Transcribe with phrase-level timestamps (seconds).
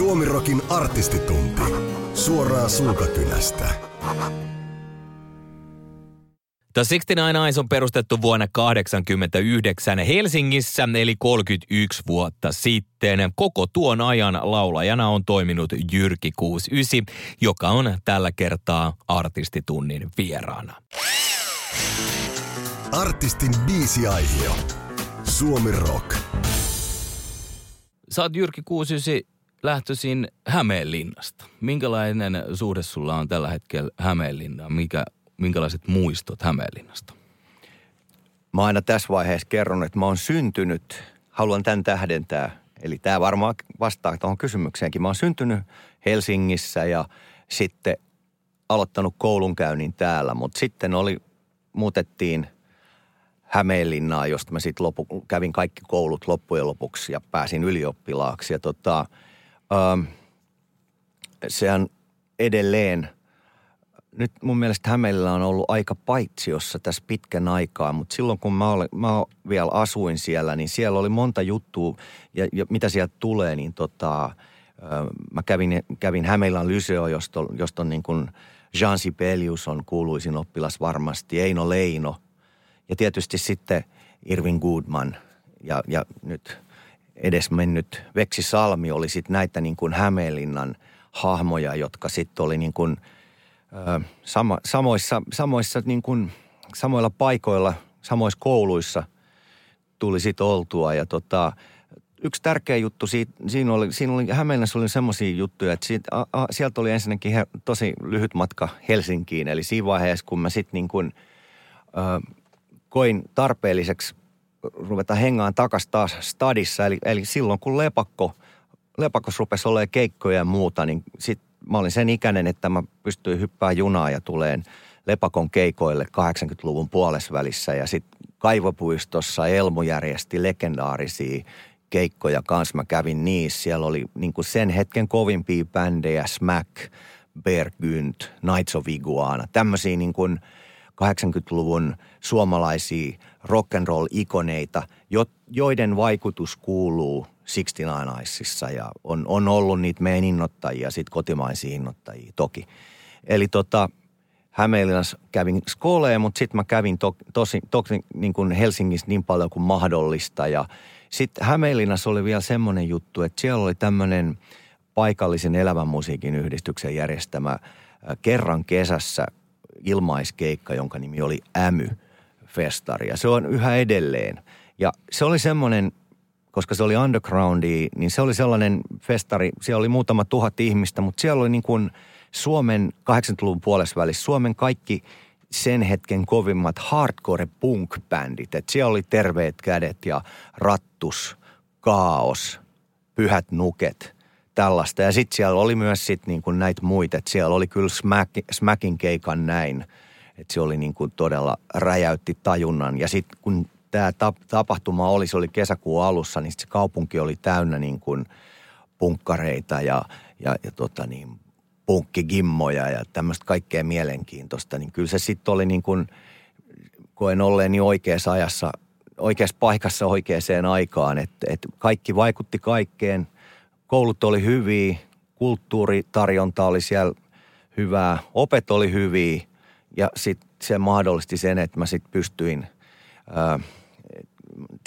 [0.00, 1.62] Suomirokin artistitunti.
[2.14, 3.64] Suoraa suukakynästä.
[6.72, 13.32] The 69 Eyes on perustettu vuonna 1989 Helsingissä, eli 31 vuotta sitten.
[13.34, 20.82] Koko tuon ajan laulajana on toiminut Jyrki 69, joka on tällä kertaa artistitunnin vieraana.
[22.92, 24.52] Artistin biisiaihio.
[25.24, 26.16] Suomi Rock.
[28.10, 31.44] Sä oot Jyrki 69 lähtöisin Hämeenlinnasta.
[31.60, 34.72] Minkälainen suhde sulla on tällä hetkellä Hämeenlinnaan?
[34.72, 35.04] Mikä,
[35.36, 37.14] minkälaiset muistot Hämeenlinnasta?
[38.52, 42.60] Mä aina tässä vaiheessa kerron, että mä oon syntynyt, haluan tämän tähdentää.
[42.82, 45.02] Eli tämä varmaan vastaa tuohon kysymykseenkin.
[45.02, 45.60] Mä oon syntynyt
[46.06, 47.04] Helsingissä ja
[47.48, 47.96] sitten
[48.68, 51.16] aloittanut koulunkäynnin täällä, mutta sitten oli,
[51.72, 52.46] muutettiin
[53.42, 54.86] Hämeenlinnaa, josta mä sitten
[55.28, 58.52] kävin kaikki koulut loppujen lopuksi ja pääsin ylioppilaaksi.
[58.52, 59.06] Ja tota,
[59.72, 60.00] ähm,
[61.48, 61.86] sehän
[62.38, 63.08] edelleen,
[64.12, 68.70] nyt mun mielestä Hämeellä on ollut aika paitsiossa tässä pitkän aikaa, mutta silloin kun mä,
[68.70, 69.08] olen, mä
[69.48, 71.96] vielä asuin siellä, niin siellä oli monta juttua
[72.34, 74.32] ja, ja mitä sieltä tulee, niin tota, äh,
[75.32, 78.28] mä kävin, kävin Hämeenlän Lyseo, josta, josta on niin kuin
[78.80, 82.16] Jean Sibelius on kuuluisin oppilas varmasti, Eino Leino
[82.88, 83.84] ja tietysti sitten
[84.26, 85.16] Irvin Goodman
[85.62, 86.58] ja, ja nyt–
[87.22, 90.76] edesmennyt Veksi Salmi oli sitten näitä niin kuin Hämeenlinnan
[91.12, 92.96] hahmoja, jotka sitten oli niin kuin,
[93.72, 96.32] ö, sama, samoissa, samoissa niin kuin,
[96.74, 99.02] samoilla paikoilla, samoissa kouluissa
[99.98, 100.94] tuli sitten oltua.
[100.94, 101.52] Ja tota,
[102.22, 106.26] yksi tärkeä juttu, siitä, siinä oli, siinä oli Hämeenlinnassa oli semmoisia juttuja, että siitä, a,
[106.32, 109.48] a, sieltä oli ensinnäkin he, tosi lyhyt matka Helsinkiin.
[109.48, 111.12] Eli siinä vaiheessa, kun mä sitten niin kuin,
[111.86, 112.32] ö,
[112.88, 114.14] koin tarpeelliseksi
[114.62, 116.86] ruveta hengaan takas taas stadissa.
[116.86, 118.36] Eli, eli silloin kun lepakko,
[118.98, 123.40] lepakos rupesi olemaan keikkoja ja muuta, niin sit mä olin sen ikäinen, että mä pystyin
[123.40, 124.62] hyppää junaa ja tuleen
[125.06, 127.74] lepakon keikoille 80-luvun puolesvälissä.
[127.74, 131.44] Ja sitten Kaivopuistossa Elmu järjesti legendaarisia
[131.90, 132.76] keikkoja kanssa.
[132.76, 133.62] Mä kävin niissä.
[133.62, 136.92] Siellä oli niin sen hetken kovimpia bändejä, Smack,
[137.42, 139.44] Bergynt, Knights of Iguana.
[139.52, 140.40] Tämmöisiä niin kuin–
[141.04, 144.82] 80-luvun suomalaisia rock and roll ikoneita,
[145.50, 152.32] joiden vaikutus kuuluu 69 Eyesissa ja on, on ollut niitä meidän innoittajia, sitten kotimaisia innoittajia
[152.36, 152.66] toki.
[153.24, 153.88] Eli tota,
[154.50, 159.50] Hämeenlinnassa kävin skooleen, mutta sitten mä kävin to, tosi, tosi niin kuin Helsingissä niin paljon
[159.50, 160.48] kuin mahdollista.
[160.48, 160.64] Ja
[161.10, 164.38] sitten Hämeenlinnassa oli vielä semmoinen juttu, että siellä oli tämmöinen
[164.94, 167.58] paikallisen elävän musiikin yhdistyksen järjestämä
[168.22, 169.26] kerran kesässä
[169.84, 173.08] ilmaiskeikka, jonka nimi oli Ämy-festari.
[173.08, 174.42] Ja se on yhä edelleen.
[174.78, 175.92] Ja se oli semmoinen,
[176.50, 181.20] koska se oli undergroundi, niin se oli sellainen festari, siellä oli muutama tuhat ihmistä, mutta
[181.20, 181.90] siellä oli niin kuin
[182.30, 185.02] Suomen 80-luvun puolesvälissä, Suomen kaikki
[185.50, 188.54] sen hetken kovimmat hardcore punk-bändit.
[188.54, 190.22] Et siellä oli Terveet kädet ja
[190.58, 191.36] Rattus,
[191.80, 192.60] Kaos,
[193.14, 194.14] Pyhät nuket–
[194.54, 195.02] tällaista.
[195.02, 198.98] Ja sitten siellä oli myös sit niin näitä muita, että siellä oli kyllä Smack, Smackin
[198.98, 199.84] keikan näin,
[200.38, 202.98] että se oli niin kuin todella räjäytti tajunnan.
[202.98, 204.12] Ja sitten kun tämä
[204.48, 208.24] tapahtuma oli, se oli kesäkuun alussa, niin se kaupunki oli täynnä niin kuin
[208.98, 210.02] punkkareita ja,
[210.40, 211.40] ja, ja tota niin,
[211.86, 214.78] punkkigimmoja ja tämmöistä kaikkea mielenkiintoista.
[214.78, 216.06] Niin kyllä se sitten oli niin kuin,
[217.14, 218.72] koen olleen niin oikeassa ajassa,
[219.18, 223.26] oikeassa paikassa oikeaan aikaan, että, että kaikki vaikutti kaikkeen–
[223.90, 224.96] koulut oli hyviä,
[225.34, 227.14] kulttuuritarjonta oli siellä
[227.76, 229.42] hyvää, opet oli hyviä
[229.96, 232.66] ja sitten se mahdollisti sen, että mä sitten pystyin
[233.30, 233.60] ää,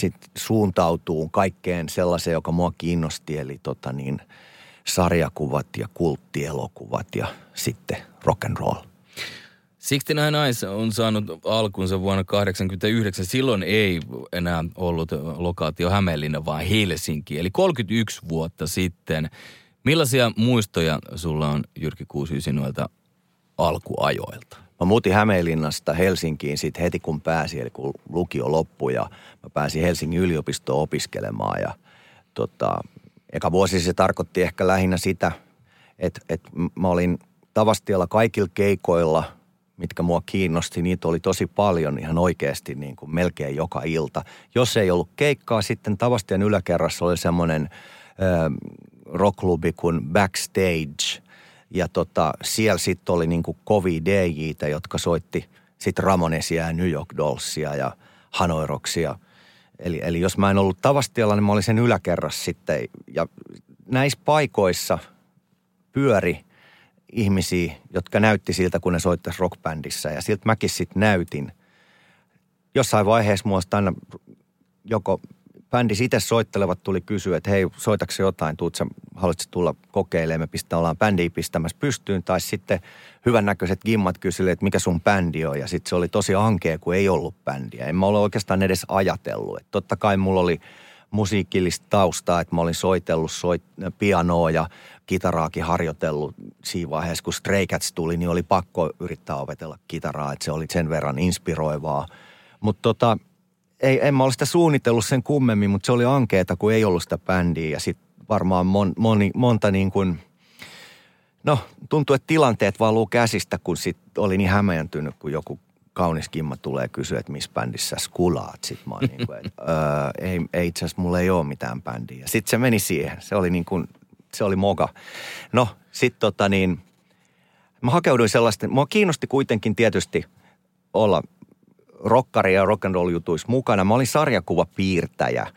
[0.02, 4.22] sit suuntautuun kaikkeen sellaiseen, joka mua kiinnosti, eli tota niin,
[4.86, 8.93] sarjakuvat ja kulttielokuvat ja sitten rock and roll.
[9.90, 13.26] 69 Eyes on saanut alkunsa vuonna 1989.
[13.26, 14.00] Silloin ei
[14.34, 17.40] enää ollut lokaatio Hämeenlinna, vaan Helsinki.
[17.40, 19.30] Eli 31 vuotta sitten.
[19.84, 22.90] Millaisia muistoja sulla on Jyrki 69 noilta
[23.58, 24.58] alkuajoilta?
[24.80, 29.10] Mä muutin Hämeenlinnasta Helsinkiin sitten heti kun pääsin, eli kun lukio loppui ja
[29.44, 31.62] mä pääsin Helsingin yliopistoon opiskelemaan.
[31.62, 31.74] Ja
[32.34, 32.80] tota,
[33.34, 35.32] eka vuosi se tarkoitti ehkä lähinnä sitä,
[36.00, 36.50] että, että
[36.80, 37.20] mä olin
[37.54, 39.24] Tavastialla kaikilla keikoilla–
[39.78, 44.24] mitkä mua kiinnosti, niitä oli tosi paljon ihan oikeasti niin kuin melkein joka ilta.
[44.56, 47.70] Jos ei ollut keikkaa, sitten Tavastian yläkerrassa oli semmoinen
[49.06, 51.24] rockklubi kuin Backstage.
[51.70, 56.90] Ja tota, siellä sitten oli niin kuin kovia DJitä, jotka soitti sitten Ramonesia ja New
[56.90, 57.92] York Dollsia ja
[58.32, 59.16] Hanoiroksia.
[59.80, 62.80] Eli, eli jos mä en ollut Tavastialla, niin mä olin sen yläkerrassa sitten.
[63.08, 63.28] Ja
[63.86, 65.00] näissä paikoissa
[65.92, 66.46] pyöri
[67.16, 70.10] ihmisiä, jotka näytti siltä, kun ne soittaisi rockbändissä.
[70.10, 71.52] Ja siltä mäkin sitten näytin.
[72.76, 73.94] Jossain vaiheessa muista aina
[74.86, 75.22] joko
[75.70, 80.48] bändis itse soittelevat tuli kysyä, että hei, soitaksi jotain, tuut sä, haluatko tulla kokeilemaan, me
[80.48, 82.24] pistä, ollaan bändiä pistämässä pystyyn.
[82.24, 82.80] Tai sitten
[83.26, 85.60] hyvännäköiset gimmat kysyivät, että mikä sun bändi on.
[85.60, 87.86] Ja sitten se oli tosi ankea, kun ei ollut bändiä.
[87.86, 89.58] En mä ole oikeastaan edes ajatellut.
[89.58, 90.60] Että totta kai mulla oli
[91.12, 93.64] musiikillista taustaa, että mä olin soitellut soit,
[93.98, 94.70] pianoa ja
[95.06, 100.46] kitaraakin harjoitellut siinä vaiheessa, kun Stray Cats tuli, niin oli pakko yrittää opetella kitaraa, että
[100.46, 102.08] se oli sen verran inspiroivaa.
[102.60, 103.18] Mutta tota,
[103.80, 107.04] ei, en mä ole sitä suunnitellut sen kummemmin, mutta se oli ankeeta, kun ei ollut
[107.04, 110.20] sitä bändiä ja sitten varmaan mon, moni, monta niin kuin,
[111.44, 111.60] no
[111.90, 115.60] tuntuu, että tilanteet valuu käsistä, kun sit oli niin hämeentynyt, kun joku
[115.94, 118.64] kaunis kimma tulee kysyä, että missä bändissä skulaat.
[118.64, 121.82] Sitten mä oon niin kuin, että öö, ei, ei itse asiassa mulla ei ole mitään
[121.82, 122.28] bändiä.
[122.28, 123.18] Sitten se meni siihen.
[123.20, 123.88] Se oli niin kuin,
[124.34, 124.90] se oli moga.
[125.52, 126.80] No, sitten tota niin,
[127.82, 130.26] mä hakeuduin sellaisten, mua kiinnosti kuitenkin tietysti
[130.94, 131.24] olla
[132.04, 133.84] rockari ja rock and roll jutuissa mukana.
[133.84, 135.48] Mä olin sarjakuvapiirtäjä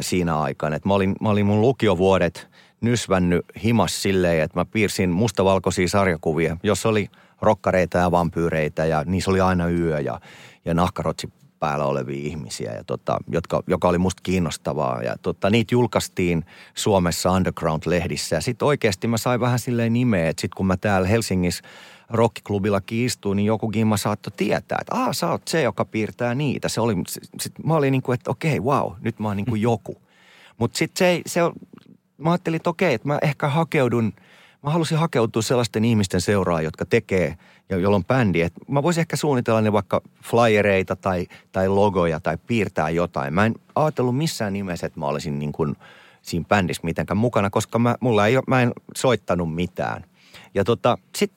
[0.00, 0.76] siinä aikana.
[0.76, 2.48] Et mä, olin, mä olin mun lukiovuodet
[2.80, 7.08] nysvännyt himas silleen, että mä piirsin mustavalkoisia sarjakuvia, jos oli
[7.42, 10.20] rokkareita ja vampyyreitä ja niissä oli aina yö ja,
[10.64, 11.32] ja nahkarotsi
[11.62, 15.02] päällä olevia ihmisiä, ja tota, jotka, joka oli musta kiinnostavaa.
[15.02, 16.44] Ja tota, niitä julkaistiin
[16.74, 18.36] Suomessa Underground-lehdissä.
[18.36, 21.64] Ja sitten oikeasti mä sain vähän silleen nimeä, että sitten kun mä täällä Helsingissä
[22.10, 26.68] rockiklubilla kiistuu, niin joku gimma saattoi tietää, että aah, sä oot se, joka piirtää niitä.
[26.68, 26.94] Se oli,
[27.40, 30.02] sit mä olin niin kuin, että okei, okay, wow, nyt mä oon niin kuin joku.
[30.58, 31.40] Mutta sitten se, se,
[32.18, 34.12] mä ajattelin, että okei, että mä ehkä hakeudun–
[34.62, 37.36] mä halusin hakeutua sellaisten ihmisten seuraa, jotka tekee
[37.68, 38.40] ja jolla on bändi.
[38.40, 43.34] Et mä voisin ehkä suunnitella ne vaikka flyereita tai, tai logoja tai piirtää jotain.
[43.34, 45.76] Mä en ajatellut missään nimessä, että mä olisin niin kuin
[46.22, 50.04] siinä bändissä mitenkään mukana, koska mä, mulla ei, mä en soittanut mitään.
[50.54, 51.32] Ja tota, sit,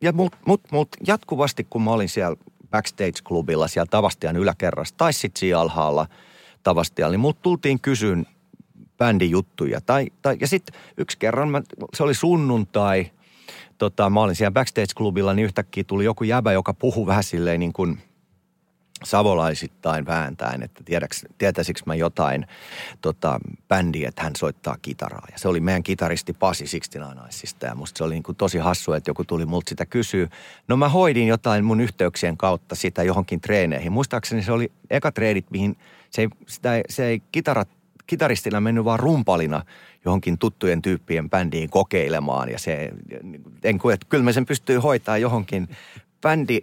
[0.00, 2.36] ja mut, mut, mut jatkuvasti, kun mä olin siellä
[2.70, 6.06] backstage-klubilla siellä Tavastian yläkerrassa tai sitten siellä alhaalla
[6.62, 8.26] Tavastialla, niin mut tultiin kysyyn
[9.04, 9.80] bändijuttuja.
[9.80, 11.62] Tai, tai, ja sitten yksi kerran, mä,
[11.94, 13.10] se oli sunnuntai,
[13.78, 17.72] tota, mä olin siellä backstage-klubilla, niin yhtäkkiä tuli joku jäbä, joka puhui vähän silleen niin
[17.72, 17.98] kuin
[19.04, 22.46] savolaisittain vääntäen, että tiedäks, tietäisikö mä jotain
[23.00, 25.26] tota, bändiä, että hän soittaa kitaraa.
[25.32, 28.92] Ja se oli meidän kitaristi Pasi Sixtinainaisista ja musta se oli niin kuin tosi hassu,
[28.92, 30.28] että joku tuli multa sitä kysyä.
[30.68, 33.92] No mä hoidin jotain mun yhteyksien kautta sitä johonkin treeneihin.
[33.92, 35.76] Muistaakseni se oli eka treenit, mihin
[36.10, 37.68] se ei, sitä, se ei kitarat
[38.06, 39.62] kitaristina mennyt vaan rumpalina
[40.04, 42.48] johonkin tuttujen tyyppien bändiin kokeilemaan.
[42.48, 42.90] Ja se,
[43.64, 45.68] en koe, että kyllä me sen pystyy hoitaa johonkin
[46.20, 46.60] bändi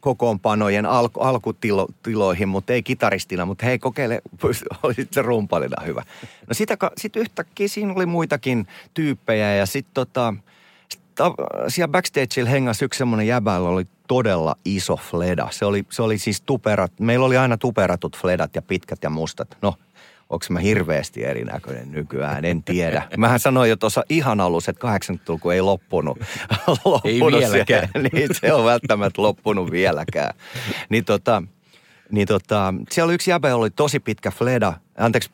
[0.00, 4.22] kokoonpanojen alku, alkutiloihin, mutta ei kitaristina, mutta hei kokeile,
[4.82, 6.02] oli se rumpalina hyvä.
[6.48, 10.34] No sitä, sit yhtäkkiä siinä oli muitakin tyyppejä ja sitten tota,
[11.68, 15.48] siellä backstageilla hengasi yksi semmoinen jäbällä oli todella iso fleda.
[15.50, 19.56] Se oli, se oli siis tuperat, meillä oli aina tuperatut fledat ja pitkät ja mustat.
[19.62, 19.74] No
[20.30, 23.02] onko mä hirveästi erinäköinen nykyään, en tiedä.
[23.16, 26.18] Mähän sanoin jo tuossa ihan alussa, että 80-luku ei loppunut.
[26.84, 27.88] loppunut ei vieläkään.
[27.92, 30.34] Se, niin se on välttämättä loppunut vieläkään.
[30.88, 31.42] Niin tota,
[32.14, 35.30] niin tota, siellä oli yksi jäbä, oli tosi pitkä fleda, anteeksi,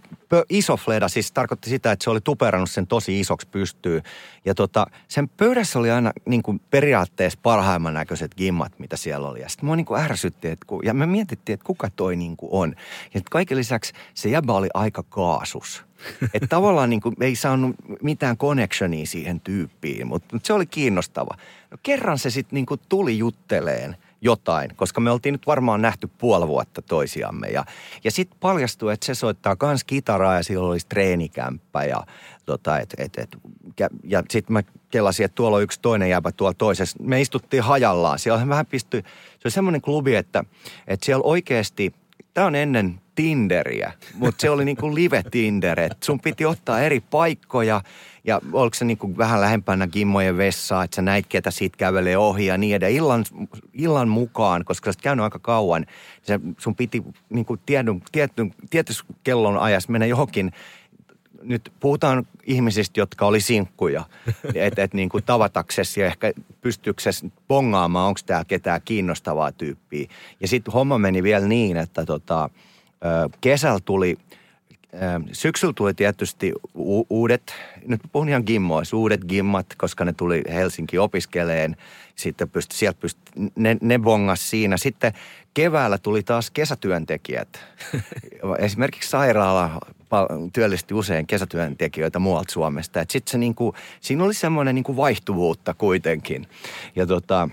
[0.48, 4.02] iso fleda, siis tarkoitti sitä, että se oli tuperannut sen tosi isoksi pystyy.
[4.44, 9.40] Ja tota, sen pöydässä oli aina niin kuin periaatteessa parhaimman näköiset gimmat, mitä siellä oli.
[9.40, 12.36] Ja sitten mua niin kuin ärsytti, että kun, ja me mietittiin, että kuka toi niin
[12.36, 12.74] kuin on.
[13.14, 15.84] Ja kaiken lisäksi se jäbä oli aika kaasus.
[16.34, 21.36] Että tavallaan niin kuin ei saanut mitään connectionia siihen tyyppiin, mutta, mutta se oli kiinnostava.
[21.70, 26.10] No kerran se sitten niin kuin tuli jutteleen– jotain, koska me oltiin nyt varmaan nähty
[26.18, 27.48] puoli vuotta toisiamme.
[27.48, 27.64] Ja,
[28.04, 32.04] ja sitten paljastui, että se soittaa kans kitaraa ja sillä olisi treenikämppä ja
[32.46, 33.36] tota, et, et, et,
[34.04, 36.98] ja sitten mä kelasin, että tuolla on yksi toinen jääpä tuolla toisessa.
[37.02, 38.18] Me istuttiin hajallaan.
[38.18, 40.44] Siellä vähän pistyi, se oli semmoinen klubi, että,
[40.86, 41.94] että siellä oikeasti,
[42.40, 47.00] tämä on ennen Tinderiä, mutta se oli niin kuin live-Tinder, että sun piti ottaa eri
[47.00, 47.82] paikkoja
[48.24, 52.18] ja oliko se niin kuin vähän lähempänä Kimmojen vessaa, että sä näit, ketä siitä kävelee
[52.18, 52.96] ohi ja niin edelleen.
[52.96, 53.24] Illan,
[53.74, 55.86] illan mukaan, koska sä käynyt aika kauan,
[56.22, 60.52] se, sun piti niin kuin tiedun, tietyn, tietyssä kellon ajassa mennä johonkin
[61.42, 64.04] nyt puhutaan ihmisistä, jotka oli sinkkuja,
[64.54, 70.08] että et niin kuin tavataksesi ja ehkä pystyksesi bongaamaan, onko tämä ketään kiinnostavaa tyyppiä.
[70.40, 72.50] Ja sitten homma meni vielä niin, että tota,
[73.40, 74.18] kesällä tuli,
[75.32, 77.54] syksyllä tuli tietysti u- uudet,
[77.86, 81.76] nyt puhun ihan gimmoissa, uudet gimmat, koska ne tuli Helsinki opiskeleen.
[82.14, 83.20] Sitten pysty, sieltä pysty,
[83.56, 84.76] ne, ne bongas siinä.
[84.76, 85.12] Sitten
[85.54, 87.48] keväällä tuli taas kesätyöntekijät.
[88.58, 89.80] Esimerkiksi sairaala
[90.52, 93.04] työllisti usein kesätyöntekijöitä muualta Suomesta.
[93.08, 96.46] Sitten se niinku, siinä oli semmoinen niinku vaihtuvuutta kuitenkin.
[96.96, 97.48] Ja tota,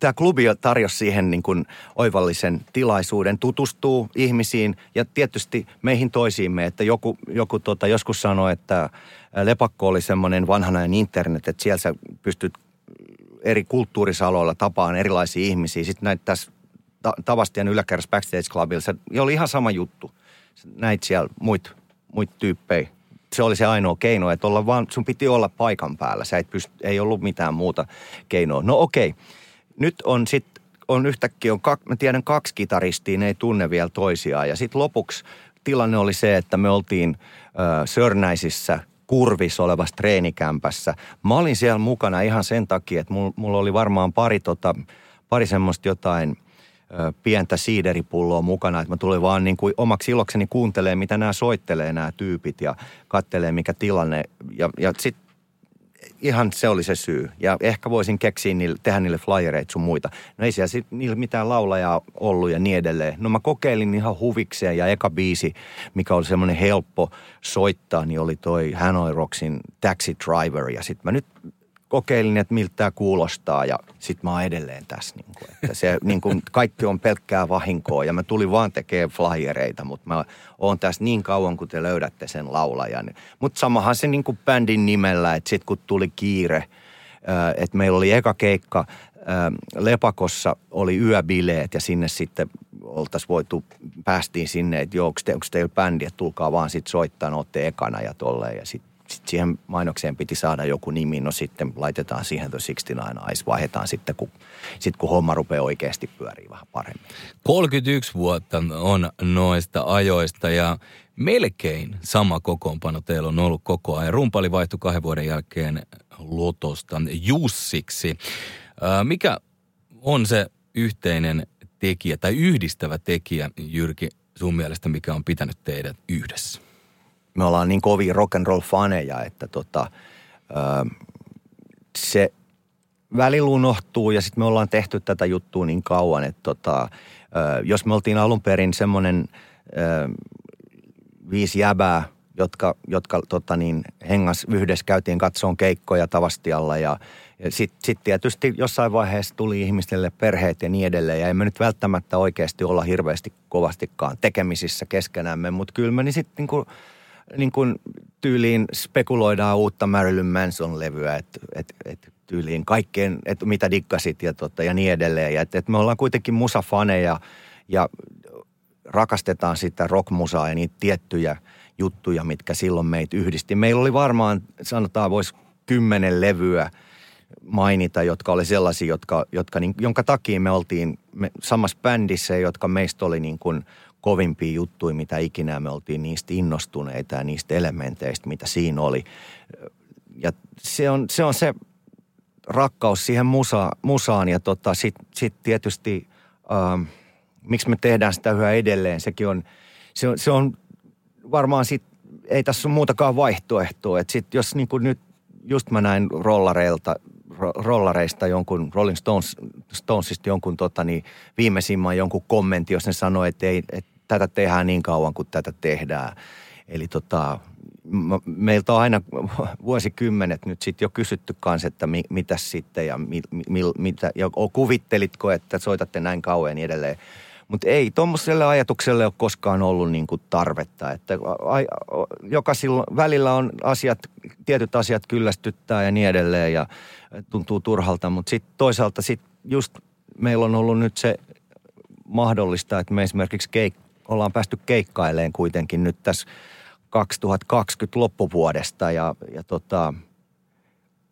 [0.00, 1.66] tämä klubi tarjosi siihen niin kuin
[1.96, 8.90] oivallisen tilaisuuden, tutustuu ihmisiin ja tietysti meihin toisiimme, että joku, joku tota, joskus sanoi, että
[9.42, 12.54] Lepakko oli semmoinen vanhanainen internet, että siellä sä pystyt
[13.42, 15.84] eri kulttuurisaloilla tapaan erilaisia ihmisiä.
[15.84, 16.52] Sitten näitä tässä
[17.24, 20.10] Tavastian yläkerras Backstage Clubilla, se oli ihan sama juttu.
[20.76, 21.72] Näit siellä muit,
[22.12, 22.88] muit tyyppejä.
[23.34, 26.24] Se oli se ainoa keino, että olla vaan, sun piti olla paikan päällä.
[26.24, 27.86] Sä et pyst, ei ollut mitään muuta
[28.28, 28.62] keinoa.
[28.62, 29.22] No okei, okay.
[29.78, 33.88] nyt on sitten on yhtäkkiä, on kak, mä tiedän kaksi kitaristia, ne ei tunne vielä
[33.88, 34.48] toisiaan.
[34.48, 35.24] Ja sitten lopuksi
[35.64, 40.94] tilanne oli se, että me oltiin ö, Sörnäisissä– kurvissa olevassa treenikämpässä.
[41.22, 44.74] Mä olin siellä mukana ihan sen takia, että mulla, mulla oli varmaan pari, tota,
[45.28, 46.36] pari semmoista jotain
[47.22, 51.92] pientä siideripulloa mukana, että mä tulin vaan niin kuin omaksi ilokseni kuuntelee, mitä nämä soittelee
[51.92, 52.76] nämä tyypit ja
[53.08, 54.22] kattelee mikä tilanne.
[54.58, 55.24] Ja, ja sitten
[56.22, 57.30] ihan se oli se syy.
[57.40, 60.10] Ja ehkä voisin keksiä niille, tehdä niille flyereita sun muita.
[60.38, 63.14] No ei siellä sit, niillä mitään laulajaa ollut ja niin edelleen.
[63.18, 65.54] No mä kokeilin ihan huvikseen ja eka biisi,
[65.94, 67.10] mikä oli semmoinen helppo
[67.40, 70.70] soittaa, niin oli toi Hanoi Rocksin Taxi Driver.
[70.70, 71.26] Ja sitten mä nyt
[71.88, 75.16] kokeilin, että miltä tämä kuulostaa ja sitten mä oon edelleen tässä.
[75.16, 79.10] Niin kuin, että se, niin kuin, kaikki on pelkkää vahinkoa ja mä tulin vaan tekemään
[79.10, 80.24] flyereita, mutta mä
[80.58, 83.10] oon tässä niin kauan, kun te löydätte sen laulajan.
[83.40, 86.64] Mutta samahan se niin kuin bändin nimellä, että sitten kun tuli kiire,
[87.56, 88.84] että meillä oli eka keikka,
[89.76, 92.50] Lepakossa oli yöbileet ja sinne sitten
[92.82, 93.64] oltaisiin voitu,
[94.04, 97.46] päästiin sinne, että joo, onko, te, onko teillä bändi, että tulkaa vaan sitten soittaa, no
[97.54, 98.56] ekana ja tolleen.
[98.56, 103.28] Ja sitten sitten siihen mainokseen piti saada joku nimi, no sitten laitetaan siihen The 69
[103.28, 104.30] Eyes, vaihdetaan sitten, kun,
[104.78, 107.06] sitten kun homma rupeaa oikeasti pyörii vähän paremmin.
[107.42, 110.78] 31 vuotta on noista ajoista ja
[111.16, 114.14] melkein sama kokoonpano teillä on ollut koko ajan.
[114.14, 115.86] Rumpali vaihtui kahden vuoden jälkeen
[116.18, 118.18] Lotosta Jussiksi.
[119.04, 119.36] Mikä
[120.02, 121.46] on se yhteinen
[121.78, 126.63] tekijä tai yhdistävä tekijä, Jyrki, sun mielestä, mikä on pitänyt teidät yhdessä?
[127.34, 129.90] Me ollaan niin kovin rock and roll faneja, että tota,
[131.98, 132.32] se
[133.16, 136.88] välillä unohtuu ja sitten me ollaan tehty tätä juttua niin kauan, että tota,
[137.64, 139.24] jos me oltiin alun perin semmoinen
[141.30, 142.04] viisi jäbää,
[142.38, 146.98] jotka, jotka tota niin, hengas yhdessä käytiin katsoon keikkoja Tavastialla ja,
[147.38, 151.60] ja sitten sit tietysti jossain vaiheessa tuli ihmisille perheet ja niin edelleen ja emme nyt
[151.60, 156.66] välttämättä oikeasti olla hirveästi kovastikaan tekemisissä keskenämme, mutta kyllä me niin sitten niin
[157.36, 157.74] niin kuin
[158.20, 164.62] tyyliin spekuloidaan uutta Marilyn Manson-levyä, että et, et tyyliin kaikkeen, että mitä dikkasit ja, tota,
[164.62, 165.34] ja niin edelleen.
[165.34, 167.20] Ja että et me ollaan kuitenkin musafaneja
[167.68, 167.88] ja
[168.84, 171.36] rakastetaan sitä rockmusaa ja niitä tiettyjä
[171.78, 173.54] juttuja, mitkä silloin meitä yhdisti.
[173.54, 175.34] Meillä oli varmaan, sanotaan, voisi
[175.66, 176.70] kymmenen levyä
[177.42, 182.68] mainita, jotka oli sellaisia, jotka, jotka, niin, jonka takia me oltiin me, samassa bändissä, jotka
[182.68, 183.64] meistä oli niin kuin–
[184.04, 189.04] kovimpia juttuja, mitä ikinä me oltiin niistä innostuneita ja niistä elementeistä, mitä siinä oli.
[190.16, 191.54] Ja se on se, on se
[192.46, 196.08] rakkaus siihen musa, musaan ja tota, sitten sit tietysti,
[196.52, 196.82] ähm,
[197.42, 199.42] miksi me tehdään sitä yhä edelleen, sekin on,
[199.94, 200.56] se on, se on
[201.30, 201.82] varmaan sit,
[202.28, 204.00] ei tässä ole muutakaan vaihtoehtoa.
[204.00, 204.98] Että sit jos niin nyt,
[205.44, 206.94] just mä näin rollareilta,
[207.56, 209.36] rollareista jonkun Rolling Stones,
[209.72, 211.04] Stonesista jonkun tota, niin
[211.38, 215.52] viimeisimmän jonkun kommentti, jos ne sanoi, että, ei, että tätä tehdään niin kauan kuin tätä
[215.60, 216.16] tehdään.
[216.68, 217.38] Eli tota,
[218.26, 219.00] meiltä on aina
[219.64, 224.30] vuosikymmenet nyt sitten jo kysytty kanssa, että mi, mitä sitten ja, mi, mi, mitä, ja
[224.52, 226.96] kuvittelitko, että soitatte näin kauan ja niin edelleen.
[227.48, 230.92] Mutta ei tuommoiselle ajatukselle ole koskaan ollut niin kuin tarvetta.
[230.92, 231.18] Että
[232.22, 233.98] joka silloin, välillä on asiat,
[234.46, 236.66] tietyt asiat kyllästyttää ja niin edelleen ja
[237.30, 238.10] tuntuu turhalta.
[238.10, 239.78] Mutta sitten toisaalta sit just
[240.18, 241.16] meillä on ollut nyt se
[242.08, 246.26] mahdollista, että me esimerkiksi keik- ollaan päästy keikkaileen kuitenkin nyt tässä
[246.90, 249.94] 2020 loppuvuodesta ja, ja tota,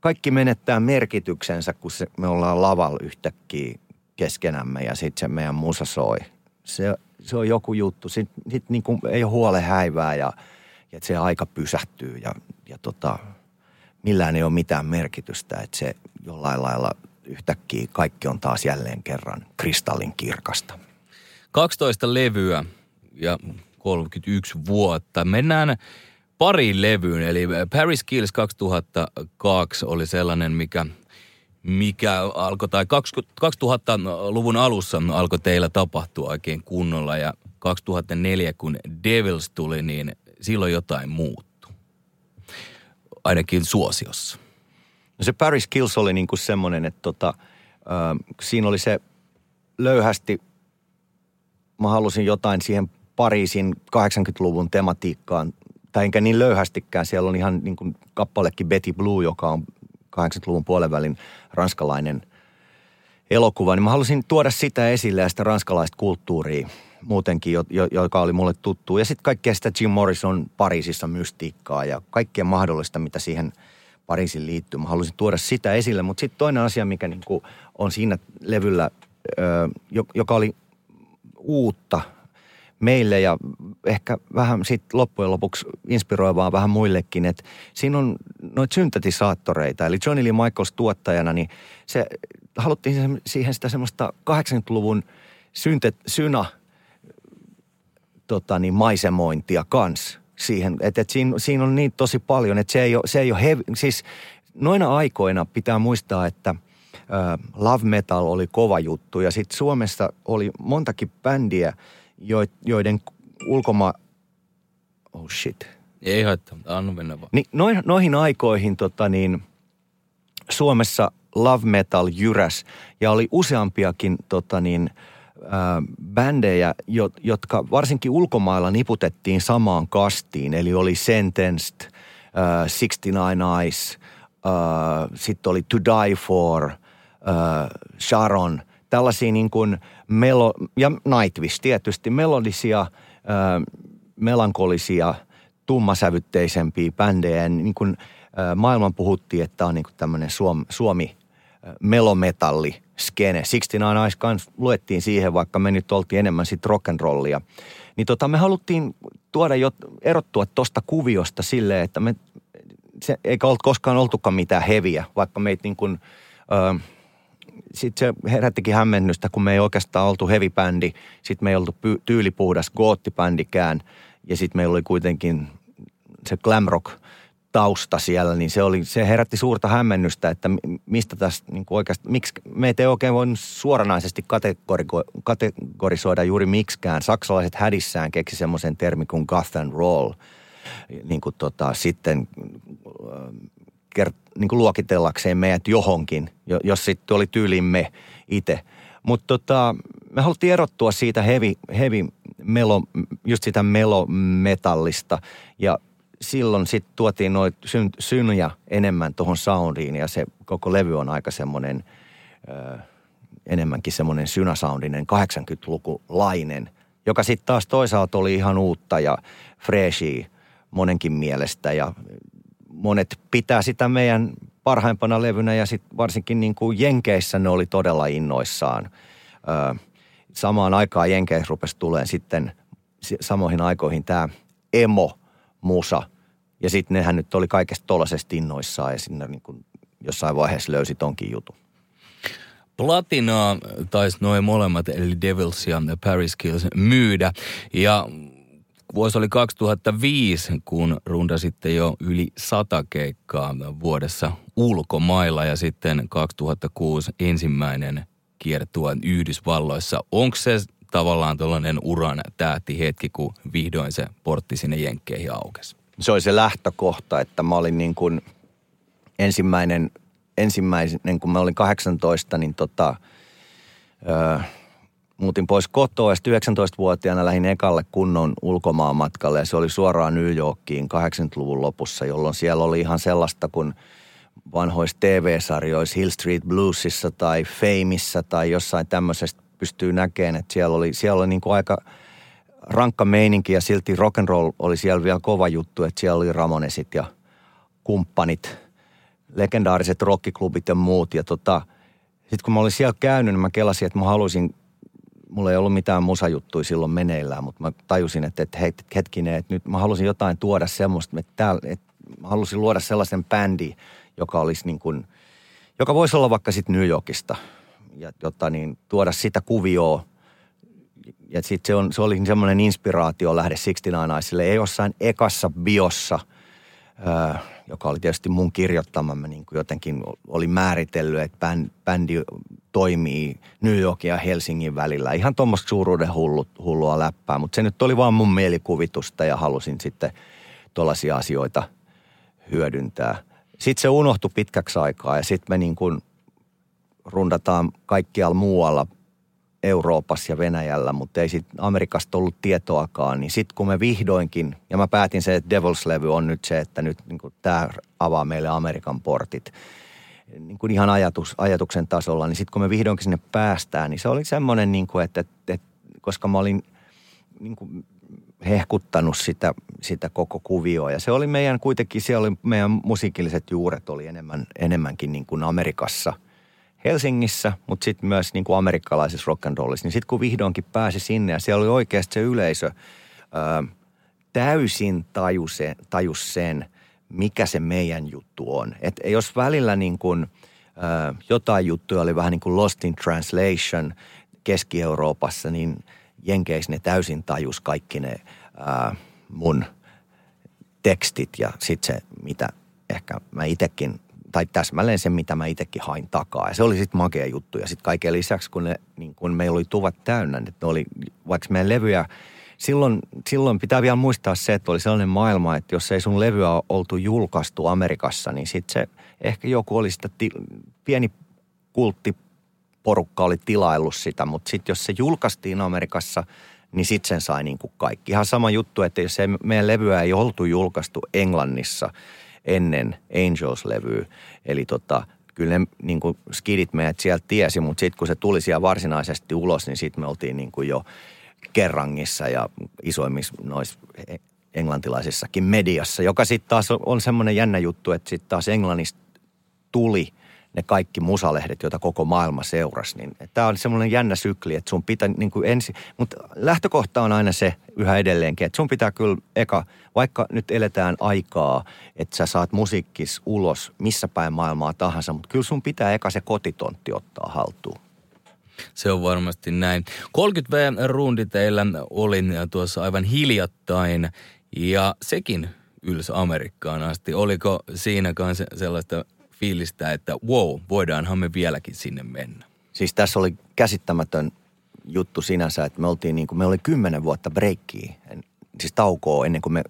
[0.00, 3.78] kaikki menettää merkityksensä, kun se, me ollaan lavalla yhtäkkiä
[4.16, 6.18] keskenämme ja sitten se meidän musa soi.
[6.64, 8.08] Se, se on joku juttu.
[8.08, 10.32] Sitten sit niin kuin ei ole huole häivää ja,
[10.92, 12.34] ja se aika pysähtyy ja,
[12.68, 13.18] ja tota,
[14.02, 15.96] millään ei ole mitään merkitystä, että se
[16.26, 16.90] jollain lailla
[17.25, 20.78] yhtäkkiä kaikki on taas jälleen kerran kristallin kirkasta.
[21.52, 22.64] 12 levyä
[23.14, 23.38] ja
[23.78, 25.25] 31 vuotta.
[25.25, 25.76] Mennään
[26.38, 30.87] pari levyyn, eli Paris Kills 2002 oli sellainen, mikä,
[31.62, 39.83] mikä alkoi, tai 2000-luvun alussa alkoi teillä tapahtua oikein kunnolla, ja 2004, kun Devils tuli,
[39.83, 41.69] niin silloin jotain muuttu.
[43.25, 44.38] Ainakin suosiossa.
[45.19, 47.35] No se Paris Kills oli niin kuin semmoinen, että tota,
[47.75, 49.00] äh, siinä oli se
[49.78, 50.40] löyhästi,
[51.81, 55.52] mä halusin jotain siihen Pariisin 80-luvun tematiikkaan,
[55.92, 59.64] tai enkä niin löyhästikään, siellä on ihan niin kuin kappalekin Betty Blue, joka on
[60.16, 61.19] 80-luvun puolenvälin
[61.54, 62.23] ranskalainen
[63.31, 66.69] elokuva, niin mä halusin tuoda sitä esille ja sitä ranskalaista kulttuuria
[67.02, 68.99] muutenkin, jo, jo, joka oli mulle tuttu.
[68.99, 73.52] Ja sitten kaikkea sitä Jim Morrison Pariisissa mystiikkaa ja kaikkea mahdollista, mitä siihen
[74.07, 74.81] Pariisin liittyy.
[74.81, 77.42] Mä halusin tuoda sitä esille, mutta sitten toinen asia, mikä niinku
[77.78, 78.90] on siinä levyllä,
[80.14, 80.54] joka oli
[81.38, 82.00] uutta
[82.82, 83.36] meille ja
[83.86, 87.42] ehkä vähän sitten loppujen lopuksi inspiroivaa vähän muillekin, että
[87.74, 88.16] siinä on
[88.56, 89.86] noita syntetisaattoreita.
[89.86, 91.48] Eli Johnny Lee Michaels tuottajana, niin
[91.86, 92.06] se,
[92.56, 95.02] haluttiin siihen sitä semmoista 80-luvun
[95.52, 96.44] syntet, syna
[98.26, 100.76] tota niin, maisemointia kans siihen.
[100.80, 103.42] Että et siinä, siinä, on niin tosi paljon, että se ei ole, se ei ole
[103.42, 104.04] heavy, siis
[104.54, 106.54] noina aikoina pitää muistaa, että–
[107.56, 111.72] love metal oli kova juttu ja sitten Suomessa oli montakin bändiä,
[112.67, 113.00] joiden
[113.47, 113.93] ulkoma...
[115.12, 115.69] Oh shit.
[116.02, 117.29] Ei haittaa, anna mennä vaan.
[117.33, 119.43] Niin noihin, noihin aikoihin tota niin,
[120.50, 122.64] Suomessa love metal jyräs
[123.00, 124.91] ja oli useampiakin tota niin,
[125.45, 125.50] äh,
[126.14, 126.75] bändejä,
[127.23, 130.55] jotka varsinkin ulkomailla niputettiin samaan kastiin.
[130.55, 131.91] Eli oli Sentenced, äh,
[132.69, 133.99] 69 Eyes,
[134.47, 136.76] äh, sitten oli To Die For, äh,
[138.00, 138.62] Sharon.
[138.92, 142.88] Tällaisia niin kuin– melo, ja Nightwish tietysti, melodisia, äh,
[144.16, 145.14] melankolisia,
[145.66, 147.49] tummasävytteisempiä bändejä.
[147.49, 151.16] Niin kuin äh, maailman puhuttiin, että tämä on niin kuin tämmöinen Suomi, Suomi
[151.82, 153.42] melometalli skene.
[153.42, 157.40] 69 Eyes kans luettiin siihen, vaikka me nyt oltiin enemmän sit rock'n'rollia.
[157.96, 158.94] Niin tota, me haluttiin
[159.32, 159.70] tuoda jo,
[160.02, 162.14] erottua tuosta kuviosta silleen, että me,
[163.02, 165.99] se, eikä ollut koskaan oltukaan mitään heviä, vaikka meitä niin kuin,
[166.52, 166.80] ö,
[167.75, 170.93] sitten se herättikin hämmennystä, kun me ei oikeastaan oltu heavy-bändi.
[171.23, 173.80] Sitten me ei oltu py- tyylipuhdas goottibändikään.
[174.28, 175.49] Ja sitten meillä oli kuitenkin
[176.26, 177.02] se glam rock
[177.52, 180.50] tausta siellä, niin se, oli, se herätti suurta hämmennystä, että
[180.86, 187.02] mistä tässä niin oikeasti, miksi meitä ei oikein voi suoranaisesti kategori- kategorisoida juuri miksikään.
[187.02, 190.12] Saksalaiset hädissään keksi semmoisen termi kuin goth and roll,
[191.04, 192.28] niin kuin tota, sitten
[193.95, 196.31] kert, niin kuin luokitellakseen meidät johonkin,
[196.65, 197.93] jos sitten oli tyylimme
[198.28, 198.61] itse.
[199.02, 199.75] Mutta tota,
[200.11, 202.09] me haluttiin erottua siitä heavy, heavy
[202.43, 202.83] melo,
[203.26, 205.19] just sitä melometallista
[205.59, 205.78] ja
[206.21, 211.31] silloin sitten tuotiin noita syn, synyjä enemmän tuohon soundiin ja se koko levy on aika
[211.31, 211.85] semmoinen
[213.47, 216.71] enemmänkin semmoinen synasoundinen 80-lukulainen,
[217.07, 219.19] joka sitten taas toisaalta oli ihan uutta ja
[219.59, 220.26] freshia
[220.71, 221.93] monenkin mielestä ja
[222.82, 224.32] monet pitää sitä meidän
[224.64, 228.90] parhaimpana levynä ja sitten varsinkin niin kuin Jenkeissä ne oli todella innoissaan.
[229.34, 229.75] Ö,
[230.32, 232.52] samaan aikaan Jenkeissä rupesi tulemaan sitten
[233.21, 234.28] samoihin aikoihin tämä
[234.73, 236.02] emo-musa.
[236.60, 239.64] Ja sitten nehän nyt oli kaikesta tollasesta innoissaan ja sinne niin kuin
[240.00, 241.56] jossain vaiheessa löysi tonkin jutun.
[242.76, 243.56] Platinaa
[243.90, 247.32] taisi noin molemmat, eli Devils ja Paris Kills, myydä.
[247.73, 248.08] Ja
[248.95, 258.07] Vuosi oli 2005, kun rundasitte jo yli sata keikkaa vuodessa ulkomailla ja sitten 2006 ensimmäinen
[258.39, 260.05] kiertua Yhdysvalloissa.
[260.13, 262.21] Onko se tavallaan tällainen uran
[262.78, 265.76] hetki, kun vihdoin se portti sinne Jenkkeihin aukesi?
[266.00, 268.21] Se oli se lähtökohta, että mä olin niin kuin
[269.19, 269.91] ensimmäinen,
[270.39, 272.97] ensimmäinen kun mä olin 18, niin tota,
[274.09, 274.39] öö,
[275.23, 279.39] muutin pois kotoa ja 19-vuotiaana lähdin ekalle kunnon ulkomaanmatkalle.
[279.39, 283.75] Ja se oli suoraan New Yorkiin 80-luvun lopussa, jolloin siellä oli ihan sellaista kuin
[284.54, 290.95] vanhoissa TV-sarjoissa Hill Street Bluesissa tai Fameissa tai jossain tämmöisestä pystyy näkemään, että siellä oli,
[290.95, 291.76] siellä oli niin kuin aika
[292.63, 296.32] rankka meininki ja silti rock and roll oli siellä vielä kova juttu, että siellä oli
[296.32, 297.04] Ramonesit ja
[297.85, 298.56] kumppanit,
[299.35, 301.15] legendaariset rockiklubit ja muut.
[301.15, 301.63] Ja tota,
[302.21, 304.54] sitten kun mä olin siellä käynyt, niin mä kelasin, että mä haluaisin
[305.32, 308.58] mulla ei ollut mitään musajuttuja silloin meneillään, mutta mä tajusin, että, että
[308.95, 313.25] hetkinen, että nyt mä halusin jotain tuoda semmoista, että, täällä, että mä halusin luoda sellaisen
[313.25, 313.75] bändi,
[314.16, 315.06] joka olisi niin kuin,
[315.78, 317.36] joka voisi olla vaikka sitten New Yorkista,
[317.97, 320.04] ja jotta niin, tuoda sitä kuvioa,
[321.28, 326.18] ja sitten se, on, se oli semmoinen inspiraatio lähde 69 naisille, ei jossain ekassa biossa
[326.99, 332.14] ö, joka oli tietysti mun kirjoittama, mä niin kuin jotenkin oli määritellyt, että bändi
[332.73, 335.13] toimii New Yorkin ja Helsingin välillä.
[335.13, 339.80] Ihan tuommoista suuruuden hullu, hullua läppää, mutta se nyt oli vaan mun mielikuvitusta ja halusin
[339.80, 340.13] sitten
[340.75, 341.63] tuollaisia asioita
[342.52, 343.17] hyödyntää.
[343.58, 346.02] Sitten se unohtui pitkäksi aikaa ja sitten me niin kuin
[347.04, 348.87] rundataan kaikkialla muualla
[349.63, 353.21] Euroopassa ja Venäjällä, mutta ei sitten Amerikasta ollut tietoakaan.
[353.21, 356.82] Niin sitten kun me vihdoinkin, ja mä päätin se, että Devils-levy on nyt se, että
[356.82, 357.69] nyt niin tämä
[358.00, 359.52] avaa meille Amerikan portit
[360.38, 364.08] niin kuin ihan ajatus, ajatuksen tasolla, niin sitten kun me vihdoinkin sinne päästään, niin se
[364.08, 365.66] oli semmoinen, niin kuin, että, että, että
[366.00, 366.62] koska mä olin
[367.40, 367.84] niin kuin
[368.47, 370.90] hehkuttanut sitä, sitä koko kuvioa.
[370.92, 375.42] Ja se oli meidän kuitenkin, siellä oli meidän musiikilliset juuret oli enemmän, enemmänkin niin kuin
[375.42, 376.12] Amerikassa,
[376.84, 379.86] Helsingissä, mutta sitten myös niin kuin amerikkalaisessa rock and rollissa.
[379.86, 382.71] Niin sitten kun vihdoinkin pääsi sinne ja siellä oli oikeasti se yleisö
[383.32, 383.64] ää,
[384.32, 385.58] täysin tajus
[385.90, 386.72] tajus sen,
[387.12, 388.75] mikä se meidän juttu on.
[388.80, 390.26] Että jos välillä niin kuin,
[390.76, 393.94] ää, jotain juttuja oli vähän niin kuin lost in translation
[394.44, 395.76] Keski-Euroopassa, niin–
[396.22, 398.16] Jenkeissä ne täysin tajus kaikki ne
[398.56, 398.96] ää,
[399.28, 399.64] mun
[400.82, 402.48] tekstit ja sitten se, mitä
[402.90, 404.00] ehkä mä itekin,
[404.32, 406.48] tai täsmälleen se, mitä mä itekin hain takaa.
[406.48, 407.58] Ja se oli sitten makea juttu.
[407.58, 410.84] Ja sitten kaiken lisäksi, kun, ne, niin kun meillä oli tuvat täynnä, että ne oli,
[411.28, 412.04] vaikka meidän levyjä,
[412.62, 412.98] silloin,
[413.28, 416.96] silloin pitää vielä muistaa se, että oli sellainen maailma, että jos ei sun levyä oltu
[416.96, 418.88] julkaistu Amerikassa, niin sitten se
[419.20, 420.30] ehkä joku oli sitä ti,
[420.84, 421.10] pieni
[421.72, 422.14] kultti
[422.82, 426.25] porukka oli tilaillut sitä, mutta sitten jos se julkaistiin Amerikassa,
[426.72, 428.12] niin sitten sen sai niin kuin kaikki.
[428.12, 431.90] Ihan sama juttu, että jos se meidän levyä ei oltu julkaistu Englannissa
[432.44, 434.06] ennen Angels-levyä,
[434.46, 438.40] eli tota, kyllä ne niin kuin skidit meidät sieltä tiesi, mutta sitten kun se tuli
[438.40, 440.82] siellä varsinaisesti ulos, niin sitten me oltiin niin kuin jo
[441.52, 442.49] kerrangissa ja
[442.83, 443.78] isoimmissa noissa
[444.55, 448.99] englantilaisissakin mediassa, joka sitten taas on semmoinen jännä juttu, että sitten taas Englannista
[449.73, 450.09] tuli–
[450.57, 452.99] ne kaikki musalehdet, joita koko maailma seurasi.
[452.99, 457.13] Niin tämä on semmoinen jännä sykli, että sun pitää niin kuin ensin, mutta lähtökohta on
[457.13, 461.65] aina se yhä edelleenkin, että sun pitää kyllä eka, vaikka nyt eletään aikaa,
[461.97, 466.21] että sä saat musiikkis ulos missä päin maailmaa tahansa, mutta kyllä sun pitää eka se
[466.21, 467.81] kotitontti ottaa haltuun.
[468.75, 469.84] Se on varmasti näin.
[470.18, 474.08] 30V-rundi teillä oli tuossa aivan hiljattain
[474.56, 475.48] ja sekin
[475.82, 477.14] ylsi Amerikkaan asti.
[477.14, 482.46] Oliko siinä kanssa sellaista fiilistä, että wow, voidaanhan me vieläkin sinne mennä.
[482.72, 484.32] Siis tässä oli käsittämätön
[484.84, 487.94] juttu sinänsä, että me oltiin niin kuin, me oli kymmenen vuotta breikkiä,
[488.60, 489.62] siis taukoa ennen kuin me,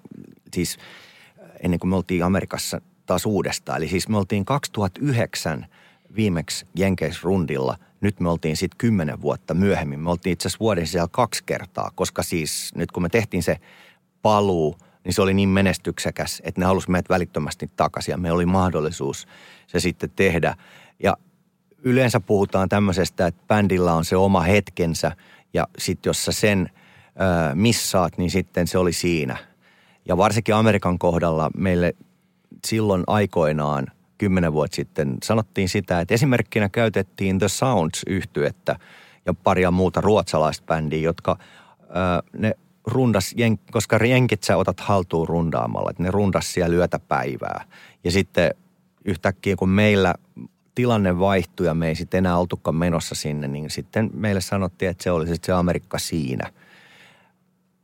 [0.55, 0.79] siis
[1.63, 3.79] ennen kuin me oltiin Amerikassa taas uudestaan.
[3.79, 5.67] Eli siis me oltiin 2009
[6.17, 10.01] viimeksi Jenkeisrundilla, nyt me oltiin sitten kymmenen vuotta myöhemmin.
[10.01, 13.57] Me oltiin itse asiassa vuoden siellä kaksi kertaa, koska siis nyt kun me tehtiin se
[14.23, 18.47] paluu– niin se oli niin menestyksekäs, että ne halusi meidät välittömästi takaisin ja me oli
[18.47, 19.27] mahdollisuus
[19.67, 20.57] se sitten tehdä.
[21.03, 21.17] Ja
[21.79, 25.17] yleensä puhutaan tämmöisestä, että bändillä on se oma hetkensä
[25.55, 26.71] ja sitten jos sä sen
[27.55, 29.37] missaat, niin sitten se oli siinä.
[30.09, 31.95] Ja varsinkin Amerikan kohdalla meille
[32.67, 33.87] silloin aikoinaan
[34.23, 38.77] kymmenen vuotta sitten sanottiin sitä, että esimerkkinä käytettiin The Sounds yhtyettä
[39.27, 41.37] ja paria muuta ruotsalaista bändiä, jotka
[41.81, 41.85] ö,
[42.39, 42.55] ne
[42.87, 43.35] rundas,
[43.71, 47.65] koska jenkit sä otat haltuun rundaamalla, että ne rundas siellä lyötä päivää.
[48.05, 48.51] Ja sitten
[49.05, 50.15] yhtäkkiä kun meillä
[50.75, 55.05] tilanne vaihtui ja me ei sitten enää oltukaan menossa sinne, niin sitten meille sanottiin, että
[55.05, 56.51] se oli sitten se Amerikka siinä.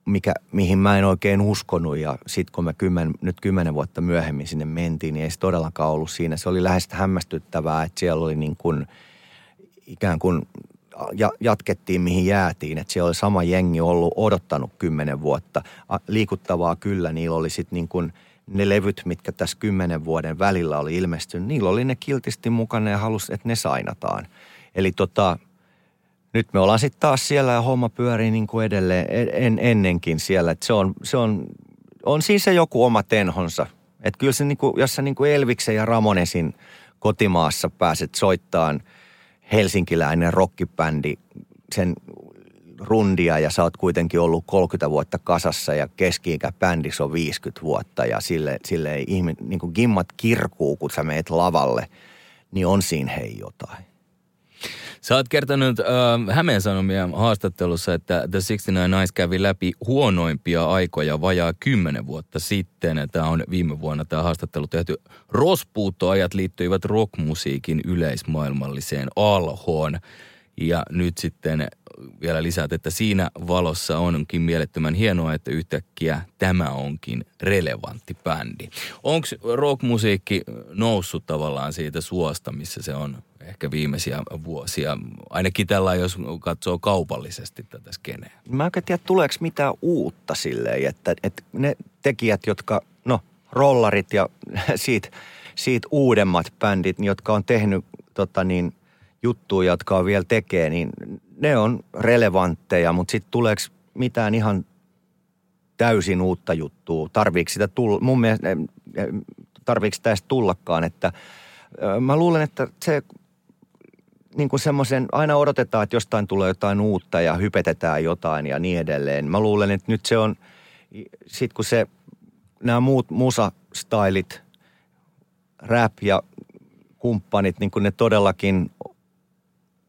[0.09, 4.47] Mikä, mihin mä en oikein uskonut ja sitten kun me kymmen, nyt kymmenen vuotta myöhemmin
[4.47, 6.37] sinne mentiin, niin ei se todellakaan ollut siinä.
[6.37, 8.87] Se oli lähes hämmästyttävää, että siellä oli niin kuin
[9.87, 10.47] ikään kuin
[11.13, 12.79] ja, jatkettiin mihin jäätiin.
[12.79, 15.63] Että siellä oli sama jengi ollut odottanut kymmenen vuotta.
[16.09, 18.13] Liikuttavaa kyllä, niillä oli sitten niin kuin
[18.47, 22.99] ne levyt, mitkä tässä kymmenen vuoden välillä oli ilmestynyt, niillä oli ne kiltisti mukana ja
[22.99, 24.27] halusi, että ne sainataan.
[24.75, 25.39] Eli tota,
[26.33, 30.51] nyt me ollaan sitten taas siellä ja homma pyörii niin kuin edelleen en, ennenkin siellä.
[30.51, 31.47] Että se on, se on,
[32.07, 33.67] on siis se joku oma tenhonsa.
[34.01, 36.55] Että kyllä se niin kuin, jos sä niin kuin Elviksen ja Ramonesin
[36.99, 38.83] kotimaassa pääset soittamaan–
[39.53, 41.15] helsinkiläinen rockibändi
[41.75, 41.95] sen
[42.79, 48.07] rundia ja sä oot kuitenkin ollut 30 vuotta kasassa ja keski bändissä on 50 vuotta
[48.07, 51.87] ja sille, sille ihme, niin kuin gimmat kirkuu, kun sä meet lavalle,
[52.53, 53.85] niin on siinä hei jotain.
[55.01, 61.21] Sä oot kertonut äh, Hämeen Sanomien haastattelussa, että The 69 Nice kävi läpi huonoimpia aikoja
[61.21, 63.09] vajaa kymmenen vuotta sitten.
[63.13, 64.97] Tämä on viime vuonna tämä haastattelu tehty.
[65.29, 69.99] Rospuuttoajat liittyivät rockmusiikin yleismaailmalliseen alhoon.
[70.61, 71.69] Ja nyt sitten
[72.21, 78.69] vielä lisäät, että siinä valossa onkin mielettömän hienoa, että yhtäkkiä tämä onkin relevantti bändi.
[79.03, 84.99] Onko rockmusiikki noussut tavallaan siitä suosta, missä se on ehkä viimeisiä vuosia,
[85.31, 88.31] ainakin tällä jos katsoo kaupallisesti tätä skeneä?
[88.49, 93.21] Mä en tiedä, tuleeko mitään uutta silleen, että, että ne tekijät, jotka, no
[93.53, 94.29] rollarit ja
[94.77, 95.09] siitä,
[95.55, 97.85] siitä uudemmat bändit, jotka on tehnyt
[98.15, 98.73] tota niin,
[99.23, 100.91] juttuja, jotka on vielä tekee, niin
[101.37, 103.63] ne on relevantteja, mutta sitten tuleeko
[103.95, 104.65] mitään ihan
[105.77, 107.09] täysin uutta juttua?
[107.13, 108.01] Tarviiko sitä tulla?
[108.01, 108.49] Mun mielestä
[109.65, 111.13] tarviiko sitä edes tullakaan, että
[112.01, 113.03] mä luulen, että se
[114.37, 118.79] niin kuin semmoisen, aina odotetaan, että jostain tulee jotain uutta ja hypetetään jotain ja niin
[118.79, 119.31] edelleen.
[119.31, 120.35] Mä luulen, että nyt se on,
[121.27, 121.87] sit kun se,
[122.63, 124.43] nämä muut musastailit,
[125.59, 126.23] rap ja
[126.99, 128.71] kumppanit, niin kuin ne todellakin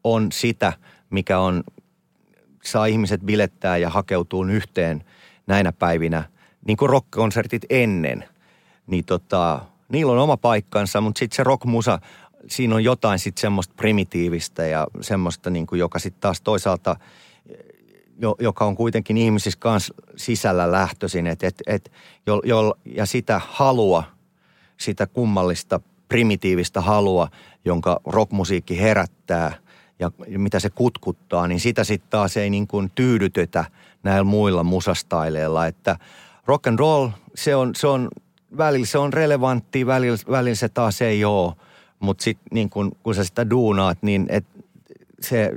[0.04, 0.72] on sitä,
[1.10, 1.64] mikä on,
[2.64, 5.04] saa ihmiset bilettää ja hakeutuu yhteen
[5.46, 6.24] näinä päivinä,
[6.66, 8.24] niin kuin rockkonsertit ennen.
[8.86, 11.98] Niin tota, niillä on oma paikkansa, mutta sitten se rockmusa,
[12.48, 16.96] siinä on jotain sitten semmoista primitiivistä ja semmoista, niin kuin, joka sitten taas toisaalta,
[18.18, 21.26] jo, joka on kuitenkin ihmisissä kanssa sisällä lähtöisin.
[21.26, 21.92] Et, et, et,
[22.26, 24.04] jo, jo, ja sitä halua,
[24.76, 27.28] sitä kummallista primitiivistä halua,
[27.64, 29.54] jonka rockmusiikki herättää–
[30.00, 33.64] ja mitä se kutkuttaa, niin sitä sitten taas ei niin kuin tyydytetä
[34.02, 35.66] näillä muilla musastaileilla.
[35.66, 35.96] Että
[36.46, 38.08] rock and roll, se on, se on
[38.56, 41.52] välillä se on relevantti, välillä, välillä se taas ei ole.
[42.00, 44.46] Mutta sitten niin kun, kun sä sitä duunaat, niin et
[45.20, 45.52] se,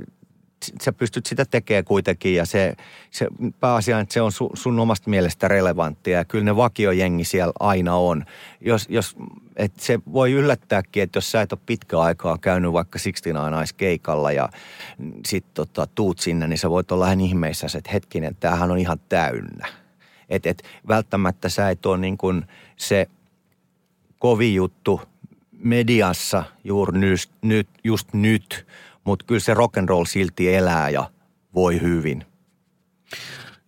[0.82, 2.74] sä pystyt sitä tekemään kuitenkin ja se,
[3.10, 3.28] se
[3.60, 7.96] pääasia, että se on su, sun omasta mielestä relevanttia ja kyllä ne vakiojengi siellä aina
[7.96, 8.24] on.
[8.60, 9.16] Jos, jos
[9.56, 14.32] et se voi yllättääkin, että jos sä et ole pitkä aikaa käynyt vaikka 69 keikalla
[14.32, 14.48] ja
[15.26, 19.00] sit tota, tuut sinne, niin sä voit olla ihan ihmeissä, että hetkinen, tämähän on ihan
[19.08, 19.68] täynnä.
[20.28, 23.06] Että et, välttämättä sä et ole niin kuin se
[24.18, 25.00] kovi juttu
[25.64, 28.66] mediassa juuri nyt, nyt, just nyt,
[29.04, 31.10] mutta kyllä se rock and roll silti elää ja
[31.54, 32.24] voi hyvin.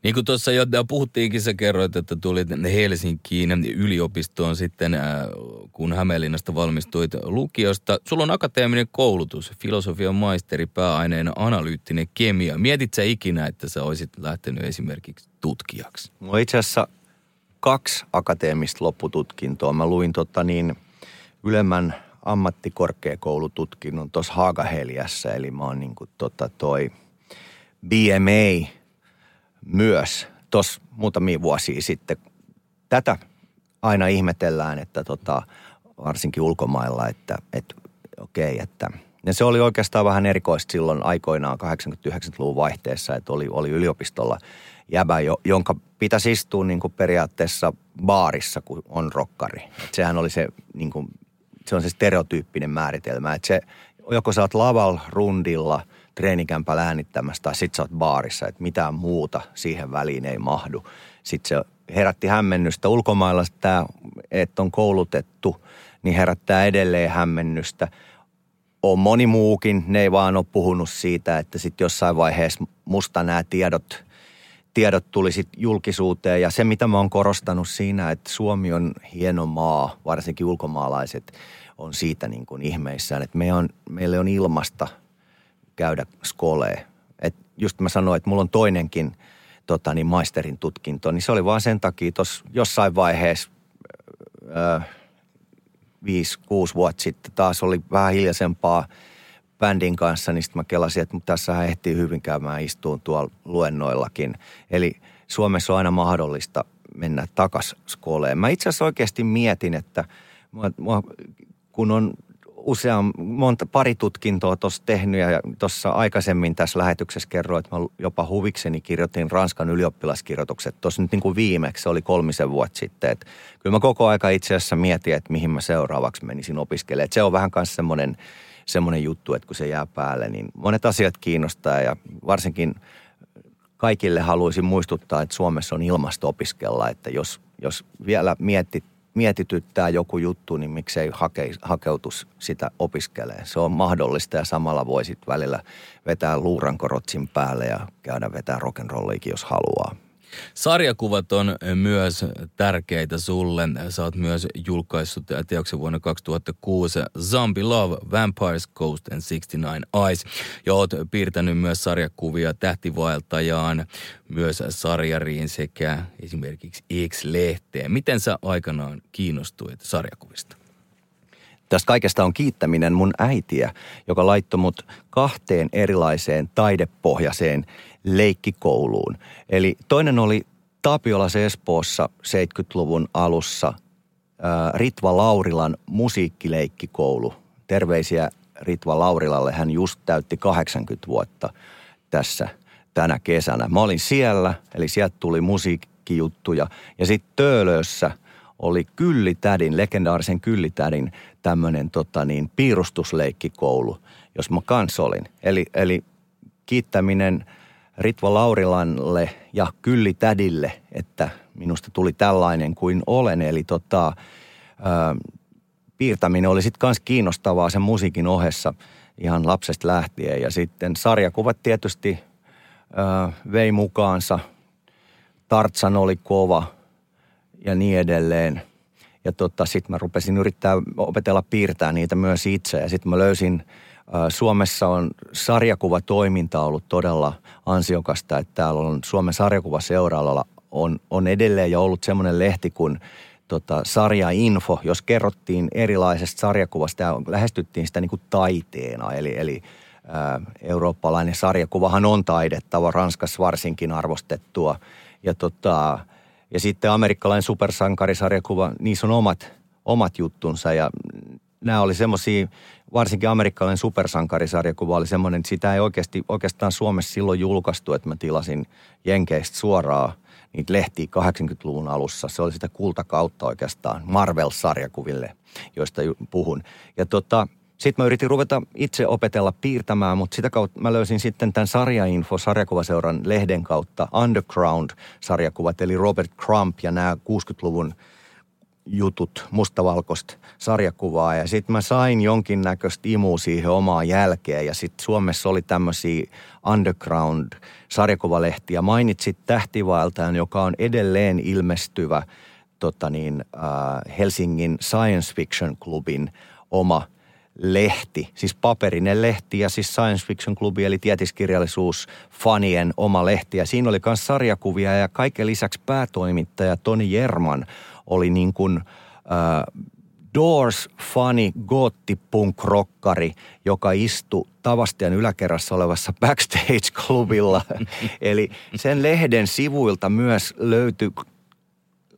[0.03, 5.03] Niin kuin tuossa jo puhuttiinkin, sä kerroit, että tulit Helsinkiin yliopistoon sitten, äh,
[5.73, 7.99] kun Hämeenlinnasta valmistuit lukiosta.
[8.09, 12.59] Sulla on akateeminen koulutus, filosofian maisteri, pääaineena analyyttinen kemia.
[12.59, 16.13] Mietit sä ikinä, että sä olisit lähtenyt esimerkiksi tutkijaksi?
[16.21, 16.89] Mulla itse asiassa
[17.61, 19.73] kaksi akateemista loppututkintoa.
[19.73, 20.77] Mä luin tota niin,
[21.47, 26.93] ylemmän ammattikorkeakoulututkinnon tuossa Haagaheliassa, eli mä oon niin kuin tota toi
[27.89, 28.69] BMA
[29.67, 32.17] myös tuossa muutamia vuosia sitten.
[32.89, 33.17] Tätä
[33.83, 35.43] aina ihmetellään, että tota,
[36.05, 37.75] varsinkin ulkomailla, että, että
[38.21, 38.89] okei, okay, että
[39.27, 44.39] ja se oli oikeastaan vähän erikoista silloin aikoinaan 89-luvun vaihteessa, että oli, oli yliopistolla
[44.93, 47.73] jäbä, jonka pitäisi istua niin kuin periaatteessa
[48.05, 49.63] baarissa, kun on rokkari.
[49.85, 51.09] Et sehän oli se niin kuin
[51.71, 53.61] se on se stereotyyppinen määritelmä, että se
[54.11, 55.81] joko sä oot laval rundilla
[56.15, 60.85] treenikämpällä äänittämässä tai sit sä oot baarissa, että mitään muuta siihen väliin ei mahdu.
[61.23, 62.89] Sitten se herätti hämmennystä.
[62.89, 63.87] Ulkomailla tämä,
[64.31, 65.67] että on koulutettu,
[66.03, 67.89] niin herättää edelleen hämmennystä.
[68.83, 73.45] On moni muukin, ne ei vaan ole puhunut siitä, että sitten jossain vaiheessa musta nämä
[73.45, 74.05] tiedot
[74.77, 76.43] tiedot tuli sitten julkisuuteen.
[76.43, 81.33] Ja se, mitä mä oon korostanut siinä, että Suomi on hieno maa, varsinkin ulkomaalaiset
[81.79, 84.89] on siitä niin kuin ihmeissään, että me on, meille on ilmasta
[85.77, 86.87] käydä skoleen.
[87.19, 89.17] Et just mä sanoin, että mulla on toinenkin
[89.67, 93.51] tota, niin maisterin tutkinto, niin se oli vaan sen takia tuossa jossain vaiheessa
[94.43, 94.81] ö,
[96.05, 98.87] viisi, kuusi vuotta sitten taas oli vähän hiljaisempaa–
[99.59, 104.35] bändin kanssa, niin sitten mä kelasin, että tässä ehtii hyvin käymään istuun tuolla luennoillakin.
[104.71, 104.93] Eli
[105.27, 106.65] Suomessa on aina mahdollista
[106.97, 108.39] mennä takas skooleen.
[108.39, 110.05] Mä itse asiassa oikeasti mietin, että
[111.73, 112.15] kun on
[112.57, 118.27] usean, monta, pari tutkintoa tuossa tehnyt ja tuossa aikaisemmin tässä lähetyksessä kerroin, että mä jopa
[118.27, 120.81] huvikseni kirjoitin Ranskan ylioppilaskirjoitukset.
[120.81, 123.11] Tuossa nyt niin kuin viimeksi, se oli kolmisen vuotta sitten.
[123.11, 123.27] Että
[123.59, 127.09] kyllä mä koko aika itse asiassa mietin, että mihin mä seuraavaksi menisin opiskelemaan.
[127.13, 128.17] se on vähän myös semmoinen
[128.67, 132.75] semmoinen juttu, että kun se jää päälle, niin monet asiat kiinnostaa ja varsinkin
[133.77, 140.19] kaikille haluaisin muistuttaa, että Suomessa on ilmasto opiskella, että jos, jos vielä mietit, mietityttää joku
[140.19, 143.41] juttu, niin miksei hake, hakeutus sitä opiskelee.
[143.45, 145.63] Se on mahdollista ja samalla voisit välillä
[146.07, 150.06] vetää luurankorotsin päälle ja käydä vetää rock'n'rolliikin, jos haluaa.
[150.55, 152.25] Sarjakuvat on myös
[152.57, 153.69] tärkeitä sulle.
[153.89, 160.25] Sä oot myös julkaissut teoksen vuonna 2006 Zombie Love, Vampires Ghost and 69 Eyes.
[160.67, 163.87] Ja oot piirtänyt myös sarjakuvia Tähtivaeltajaan,
[164.29, 167.93] myös sarjariin sekä esimerkiksi X-lehteen.
[167.93, 170.57] Miten sä aikanaan kiinnostuit sarjakuvista?
[171.69, 173.73] Tästä kaikesta on kiittäminen mun äitiä,
[174.09, 177.65] joka laittoi mut kahteen erilaiseen taidepohjaiseen
[178.07, 179.19] leikkikouluun.
[179.49, 180.47] Eli toinen oli
[180.83, 183.73] Tapiolas Espoossa 70-luvun alussa
[184.75, 187.35] Ritva Laurilan musiikkileikkikoulu.
[187.67, 191.53] Terveisiä Ritva Laurilalle, hän just täytti 80 vuotta
[192.11, 192.49] tässä
[192.95, 193.69] tänä kesänä.
[193.69, 196.67] Mä olin siellä, eli sieltä tuli musiikkijuttuja.
[196.99, 198.11] Ja sitten Töölössä
[198.59, 203.99] oli Kyllitädin, legendaarisen Kyllitädin tämmöinen tota niin, piirustusleikkikoulu,
[204.37, 205.25] jos mä kans olin.
[205.43, 206.05] Eli, eli
[206.67, 207.45] kiittäminen–
[207.99, 213.43] Ritva Laurilalle ja Kylli Tädille, että minusta tuli tällainen kuin olen.
[213.43, 214.13] Eli tota,
[214.83, 215.17] ää,
[215.99, 218.75] piirtäminen oli sitten myös kiinnostavaa sen musiikin ohessa
[219.19, 220.43] ihan lapsesta lähtien.
[220.43, 222.19] Ja sitten sarjakuvat tietysti
[222.97, 224.39] ää, vei mukaansa.
[225.49, 226.75] Tartsan oli kova
[227.65, 228.63] ja niin edelleen.
[229.25, 232.79] Ja tota, sitten mä rupesin yrittää opetella piirtää niitä myös itse.
[232.79, 233.63] Ja sitten mä löysin–
[234.29, 237.33] Suomessa on sarjakuvatoiminta ollut todella
[237.67, 243.01] ansiokasta, että täällä on Suomen sarjakuvaseuralla on, on edelleen jo ollut semmoinen lehti kuin
[243.49, 249.13] tota, sarjainfo, jos kerrottiin erilaisesta sarjakuvasta ja lähestyttiin sitä niin kuin taiteena.
[249.13, 249.63] Eli, eli
[250.07, 254.81] ää, eurooppalainen sarjakuvahan on taidettava, Ranskassa varsinkin arvostettua.
[255.23, 255.99] Ja, tota,
[256.51, 259.53] ja sitten amerikkalainen supersankarisarjakuva, niissä on omat,
[259.85, 260.91] omat juttunsa ja
[261.67, 262.49] nämä oli semmoisia
[262.93, 268.17] varsinkin amerikkalainen supersankarisarjakuva oli semmoinen, että sitä ei oikeasti, oikeastaan Suomessa silloin julkaistu, että mä
[268.19, 268.67] tilasin
[269.05, 270.13] Jenkeistä suoraan
[270.53, 272.29] niitä lehtiä 80-luvun alussa.
[272.29, 275.37] Se oli sitä kultakautta oikeastaan Marvel-sarjakuville,
[275.77, 276.63] joista puhun.
[276.97, 277.49] Ja tota,
[277.79, 282.39] sitten mä yritin ruveta itse opetella piirtämään, mutta sitä kautta mä löysin sitten tämän sarjainfo
[282.39, 287.95] sarjakuvaseuran lehden kautta Underground-sarjakuvat, eli Robert Crump ja nämä 60-luvun
[288.87, 295.49] jutut, mustavalkoista sarjakuvaa ja sitten mä sain jonkinnäköistä imua siihen omaan jälkeen ja sitten Suomessa
[295.49, 296.27] oli tämmöisiä
[296.67, 298.83] underground-sarjakuvalehtiä.
[298.83, 302.23] Mainitsit Tähtivaeltajan, joka on edelleen ilmestyvä
[302.79, 303.63] tota niin, äh,
[304.19, 306.33] Helsingin Science Fiction Clubin
[306.71, 307.03] oma
[307.59, 313.57] lehti, siis paperinen lehti ja siis Science Fiction Clubi eli tietiskirjallisuus fanien oma lehti.
[313.57, 317.67] Ja siinä oli myös sarjakuvia ja kaiken lisäksi päätoimittaja Toni Jerman
[318.07, 319.85] oli niin kuin äh,
[320.35, 323.33] Doors funny gotti punk rockari,
[323.65, 327.63] joka istui Tavastian yläkerrassa olevassa backstage-klubilla.
[328.21, 331.11] Eli sen lehden sivuilta myös löytyi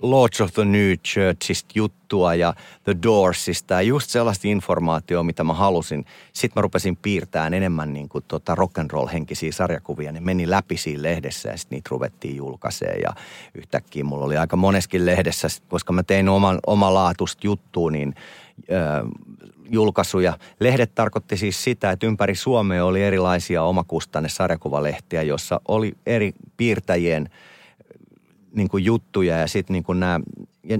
[0.02, 5.52] Lords of the New Churchista juttua ja The Doorsista ja just sellaista informaatiota, mitä mä
[5.52, 6.04] halusin.
[6.32, 10.12] Sitten mä rupesin piirtämään enemmän niin kuin tota rock and roll henkisiä sarjakuvia.
[10.12, 13.10] Ne meni läpi siinä lehdessä ja sitten niitä ruvettiin julkaiseen ja
[13.54, 18.14] yhtäkkiä mulla oli aika moneskin lehdessä, koska mä tein oman, omalaatusta juttua, niin
[18.72, 19.10] äh,
[19.70, 20.38] julkaisuja.
[20.60, 27.30] Lehdet tarkoitti siis sitä, että ympäri Suomea oli erilaisia omakustanne sarjakuvalehtiä, jossa oli eri piirtäjien–
[28.58, 30.20] niin kuin juttuja ja sitten niin kuin nämä,
[30.64, 30.78] ja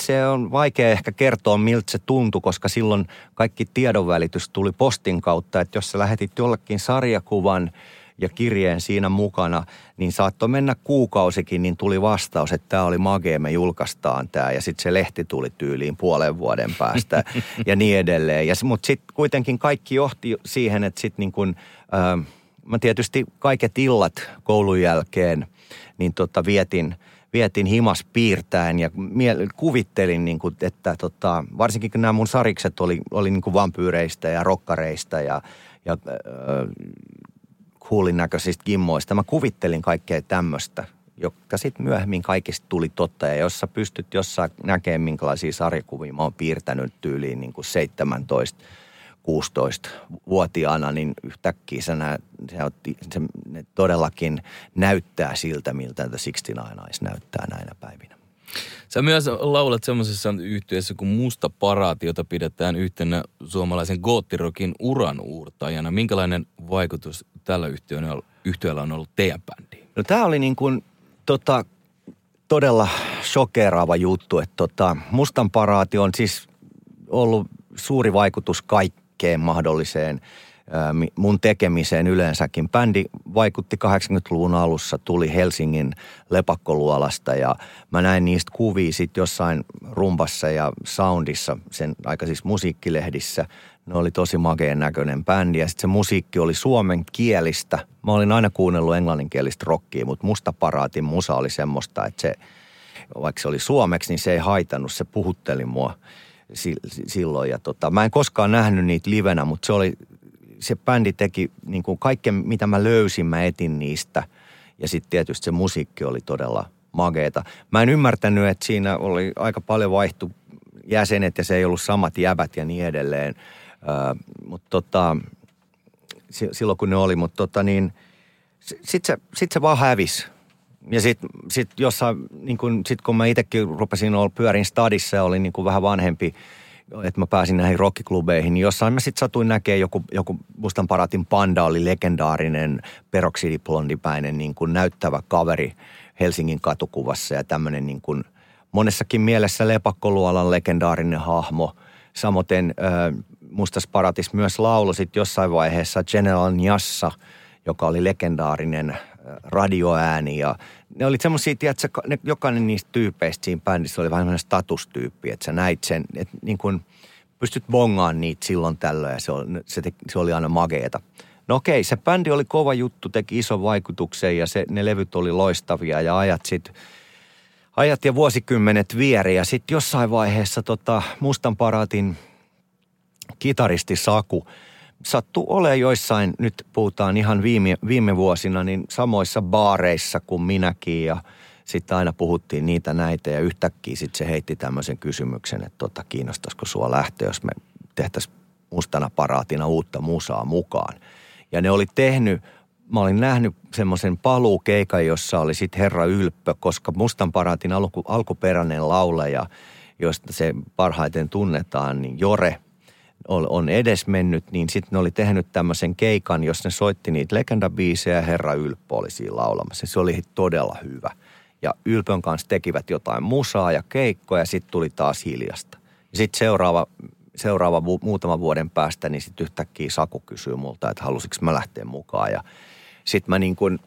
[0.00, 5.60] se on vaikea ehkä kertoa, miltä se tuntui, koska silloin kaikki tiedonvälitys tuli postin kautta,
[5.60, 7.70] että jos sä lähetit jollekin sarjakuvan
[8.18, 9.64] ja kirjeen siinä mukana,
[9.96, 14.52] niin saattoi mennä kuukausikin, niin tuli vastaus, että tämä oli magee, me julkaistaan tämä.
[14.52, 17.24] Ja sitten se lehti tuli tyyliin puolen vuoden päästä
[17.66, 18.46] ja niin edelleen.
[18.46, 21.56] Ja, mutta sitten kuitenkin kaikki johti siihen, että sitten niin kuin,
[21.94, 22.26] äh,
[22.66, 25.46] mä tietysti kaiket illat koulun jälkeen,
[25.98, 26.94] niin tota vietin–
[27.34, 32.80] vietin himas piirtäen ja mie- kuvittelin, niin kuin, että tota, varsinkin kun nämä mun sarikset
[32.80, 35.42] oli, oli niin kuin vampyyreistä ja rokkareista ja,
[35.84, 36.16] ja äh,
[38.12, 39.14] näköisistä kimmoista.
[39.14, 40.84] Mä kuvittelin kaikkea tämmöistä,
[41.16, 43.26] joka sitten myöhemmin kaikista tuli totta.
[43.26, 48.64] Ja jos sä pystyt jossain näkemään, minkälaisia sarjakuvia mä oon piirtänyt tyyliin niin kuin 17
[49.28, 52.18] 16-vuotiaana, niin yhtäkkiä se, nä,
[52.50, 54.42] se, otti, se ne todellakin
[54.74, 58.16] näyttää siltä, miltä The 69 Eyes näyttää näinä päivinä.
[58.88, 65.90] Sä myös laulat semmoisessa yhtiössä kuin Musta Paraati, jota pidetään yhtenä suomalaisen goottirokin uran uurtajana.
[65.90, 67.66] Minkälainen vaikutus tällä
[68.44, 69.88] yhtiöllä on ollut teidän bändiin?
[69.96, 70.84] No tämä oli niin kuin
[71.26, 71.64] tota,
[72.48, 72.88] todella
[73.22, 76.48] shokeraava juttu, että tota, Mustan Paraati on siis
[77.08, 77.46] ollut
[77.76, 80.20] suuri vaikutus kaikki kaikkeen mahdolliseen
[81.16, 82.68] mun tekemiseen yleensäkin.
[82.68, 83.04] Bändi
[83.34, 85.92] vaikutti 80-luvun alussa, tuli Helsingin
[86.30, 87.54] lepakkoluolasta ja
[87.90, 93.46] mä näin niistä kuvia sitten jossain rumpassa ja soundissa, sen aika siis musiikkilehdissä.
[93.86, 97.78] Ne oli tosi makeen näköinen bändi ja sitten se musiikki oli suomen kielistä.
[98.06, 102.34] Mä olin aina kuunnellut englanninkielistä rockia, mutta Musta Paraatin musa oli semmoista, että se,
[103.22, 105.94] vaikka se oli suomeksi, niin se ei haitannut, se puhutteli mua
[107.06, 107.50] silloin.
[107.50, 109.92] Ja tota, mä en koskaan nähnyt niitä livenä, mutta se oli,
[110.60, 114.22] se bändi teki niin kuin kaiken, mitä mä löysin, mä etin niistä.
[114.78, 117.44] Ja sitten tietysti se musiikki oli todella mageeta.
[117.70, 120.30] Mä en ymmärtänyt, että siinä oli aika paljon vaihtu
[120.86, 123.34] jäsenet ja se ei ollut samat jäbät ja niin edelleen.
[123.88, 124.16] Äh,
[124.46, 125.16] mutta tota,
[126.30, 127.92] silloin kun ne oli, mutta tota niin,
[128.60, 130.26] sitten se, sit se vaan hävisi.
[130.90, 135.24] Ja sitten sit jossain, niin kun, sit kun mä itsekin rupesin olla pyörin stadissa ja
[135.24, 136.34] olin niin kuin vähän vanhempi,
[137.02, 141.26] että mä pääsin näihin rockiklubeihin, niin jossain mä sitten satuin näkemään joku, joku Mustan Paratin
[141.26, 145.72] panda oli legendaarinen peroksidiblondipäinen niin kuin näyttävä kaveri
[146.20, 148.02] Helsingin katukuvassa ja tämmöinen niin
[148.72, 151.76] monessakin mielessä lepakkoluolan legendaarinen hahmo.
[152.12, 157.10] Samoin äh, Mustas Paratis myös laulu sitten jossain vaiheessa General Njassa,
[157.66, 158.98] joka oli legendaarinen
[159.42, 160.56] radioääni ja
[160.96, 165.44] ne oli semmoisia, tiedätkö, ne, jokainen niistä tyypeistä siinä bändissä oli vähän semmoinen statustyyppi, että
[165.44, 166.80] sä näit sen, että niin kuin
[167.38, 171.00] pystyt bongaan niitä silloin tällöin ja se oli, se, te, se oli aina mageeta.
[171.48, 175.32] No okei, se bändi oli kova juttu, teki ison vaikutuksen ja se, ne levyt oli
[175.32, 176.74] loistavia ja ajat sitten
[177.76, 182.16] ajat ja vuosikymmenet vieri ja sitten jossain vaiheessa tota, Mustan Paratin
[183.38, 184.46] kitaristi Saku–
[185.06, 191.16] sattuu olemaan joissain, nyt puhutaan ihan viime, viime vuosina, niin samoissa baareissa kuin minäkin ja
[191.64, 196.66] sitten aina puhuttiin niitä näitä ja yhtäkkiä sitten se heitti tämmöisen kysymyksen, että tota, kiinnostaisiko
[196.66, 197.52] sua lähteä, jos me
[197.94, 198.34] tehtäisiin
[198.70, 201.00] mustana paraatina uutta musaa mukaan.
[201.52, 202.42] Ja ne oli tehnyt,
[202.92, 208.88] mä olin nähnyt semmoisen paluukeikan, jossa oli sitten Herra Ylppö, koska Mustan paraatin alku, alkuperäinen
[208.88, 209.46] lauleja,
[209.98, 212.58] josta se parhaiten tunnetaan, niin Jore–
[213.28, 218.22] on edesmennyt, niin sitten ne oli tehnyt tämmöisen keikan, jos ne soitti niitä legendabiisejä ja
[218.22, 219.86] Herra Ylppö oli siinä laulamassa.
[219.86, 221.10] Se oli todella hyvä.
[221.62, 225.78] Ja Ylpön kanssa tekivät jotain musaa ja keikkoja ja sitten tuli taas hiljasta.
[226.14, 226.86] Sitten seuraava,
[227.36, 232.32] seuraava muutaman vuoden päästä, niin sitten yhtäkkiä Saku kysyy multa, että halusiko mä lähteä mukaan.
[232.32, 232.44] Ja
[233.04, 233.78] sitten mä niin kuin,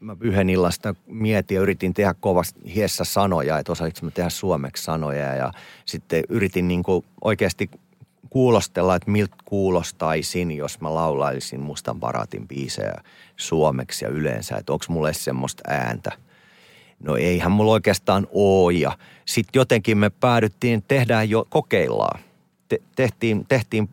[0.00, 4.84] mä yhden illasta mietin ja yritin tehdä kovasti hiessä sanoja, että osaanko mä tehdä suomeksi
[4.84, 5.34] sanoja.
[5.34, 5.52] Ja
[5.84, 7.70] sitten yritin niin kuin oikeasti
[8.34, 12.94] kuulostella, että miltä kuulostaisin, jos mä laulaisin Mustan Paratin biisejä
[13.36, 16.12] suomeksi ja yleensä, että onko mulle semmoista ääntä.
[17.00, 22.20] No eihän mulla oikeastaan oo ja sitten jotenkin me päädyttiin, tehdään jo, kokeillaan.
[22.68, 23.88] Te, tehtiin, tehtiin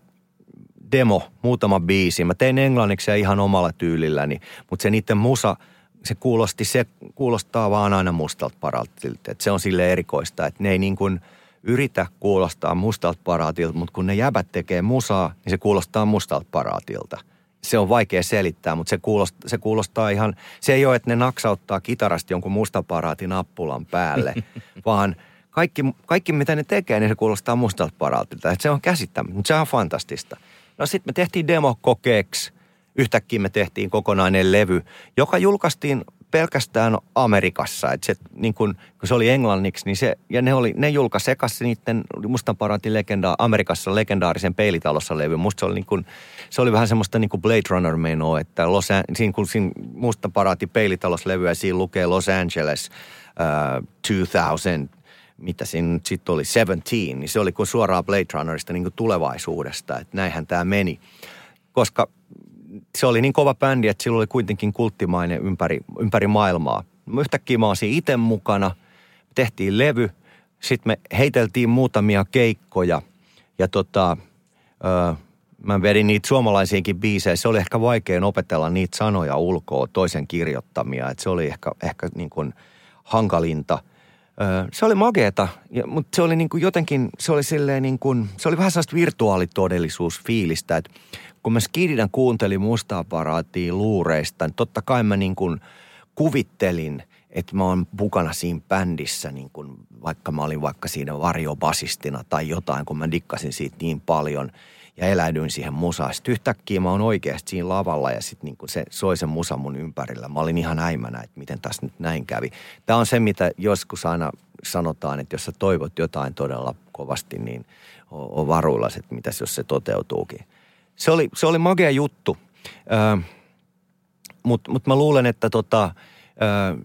[0.92, 2.24] demo, muutama biisi.
[2.24, 4.40] Mä tein englanniksi ja ihan omalla tyylilläni,
[4.70, 5.56] mutta se niiden musa,
[6.04, 6.86] se kuulosti, se
[7.16, 9.36] kuulostaa vaan aina mustalta paratilta.
[9.40, 11.22] se on sille erikoista, että ne ei niin kuin–
[11.64, 17.18] yritä kuulostaa mustalta paraatilta, mutta kun ne jäbät tekee musaa, niin se kuulostaa mustalta paraatilta.
[17.62, 21.16] Se on vaikea selittää, mutta se kuulostaa, se kuulostaa ihan, se ei ole, että ne
[21.16, 24.34] naksauttaa kitarasta jonkun mustaparaatin nappulan päälle,
[24.86, 25.16] vaan
[25.50, 28.56] kaikki, kaikki mitä ne tekee, niin se kuulostaa mustalta paraatilta.
[28.60, 30.38] Se on käsittämätöntä, mutta se on fantastista.
[30.78, 32.54] No sitten me tehtiin demo kokeeksi,
[32.96, 34.82] yhtäkkiä me tehtiin kokonainen levy,
[35.18, 37.92] joka julkaistiin pelkästään Amerikassa.
[37.92, 41.26] Että se, niin kun, kun se oli englanniksi, niin se, ja ne, oli, ne julkaisi
[41.26, 45.36] sekassa niiden Mustan paraatin legenda, Amerikassa legendaarisen peilitalossa levy.
[45.36, 46.06] Musta se oli, niin kun,
[46.50, 50.32] se oli vähän semmoista niin kuin Blade Runner menoa, että Los, siinä, kun siinä Mustan
[50.32, 52.90] paraatin peilitalossa levyä, siinä lukee Los Angeles
[53.80, 54.98] uh, 2000,
[55.38, 60.00] mitä siinä sitten oli, 17, niin se oli kuin suoraan Blade Runnerista niin kuin tulevaisuudesta,
[60.00, 61.00] että näinhän tämä meni.
[61.72, 62.08] Koska
[62.98, 66.84] se oli niin kova bändi, että sillä oli kuitenkin kulttimainen ympäri, ympäri maailmaa.
[67.20, 68.72] Yhtäkkiä mä olisin itse mukana,
[69.36, 70.10] tehtiin levy,
[70.60, 73.02] sitten me heiteltiin muutamia keikkoja
[73.60, 74.18] ja tota,
[74.86, 75.16] ö,
[75.64, 77.36] mä vedin niitä suomalaisiinkin biisejä.
[77.36, 81.10] Se oli ehkä vaikein opetella niitä sanoja ulkoa, toisen kirjoittamia.
[81.10, 82.54] Et se oli ehkä, ehkä niin kuin
[83.04, 83.80] hankalinta.
[84.74, 85.48] Se oli mageeta,
[85.88, 88.96] mutta se oli niin kuin jotenkin, se oli silleen niin kuin, se oli vähän sellaista
[88.96, 90.92] virtuaalitodellisuusfiilistä, että
[91.44, 95.60] kun mä Skidinä kuuntelin mustaa paraattia luureista, niin totta kai mä niin kuin
[96.16, 102.24] kuvittelin, että mä oon mukana siinä bändissä, niin kuin vaikka mä olin vaikka siinä varjobasistina
[102.30, 104.52] tai jotain, kun mä dikkasin siitä niin paljon
[104.98, 106.14] ja eläydyin siihen musaan.
[106.14, 109.76] Sitten yhtäkkiä mä oon oikeasti siinä lavalla ja sitten niin se soi se musa mun
[109.76, 110.28] ympärillä.
[110.28, 112.50] Mä olin ihan äimänä, että miten tässä nyt näin kävi.
[112.86, 114.32] Tämä on se, mitä joskus aina
[114.64, 117.66] sanotaan, että jos sä toivot jotain todella kovasti, niin
[118.12, 120.46] on varuillas, että mitäs jos se toteutuukin
[121.02, 122.38] se oli, se oli magea juttu.
[124.44, 125.96] Mutta mut mä luulen, että tota,
[126.42, 126.78] ö,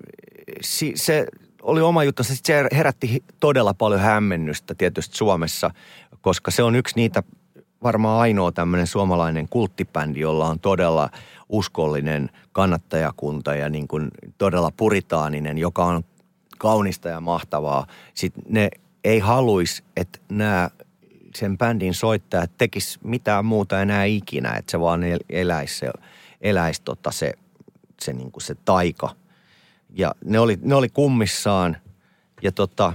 [0.60, 1.26] si, se
[1.62, 2.22] oli oma juttu.
[2.22, 2.34] Se
[2.72, 5.70] herätti todella paljon hämmennystä tietysti Suomessa,
[6.20, 7.22] koska se on yksi niitä
[7.82, 11.10] varmaan ainoa tämmöinen suomalainen kulttibändi, jolla on todella
[11.48, 16.02] uskollinen kannattajakunta ja niin kuin todella puritaaninen, joka on
[16.58, 17.86] kaunista ja mahtavaa.
[18.14, 18.70] Sitten ne
[19.04, 20.70] ei haluaisi, että nämä
[21.34, 25.90] sen bändin soittajat tekis mitään muuta enää ikinä, että se vaan eläisi se,
[26.40, 27.32] eläisi tota se,
[28.00, 29.10] se, niin kuin se taika.
[29.90, 31.76] Ja ne oli, ne oli kummissaan
[32.42, 32.92] ja tota,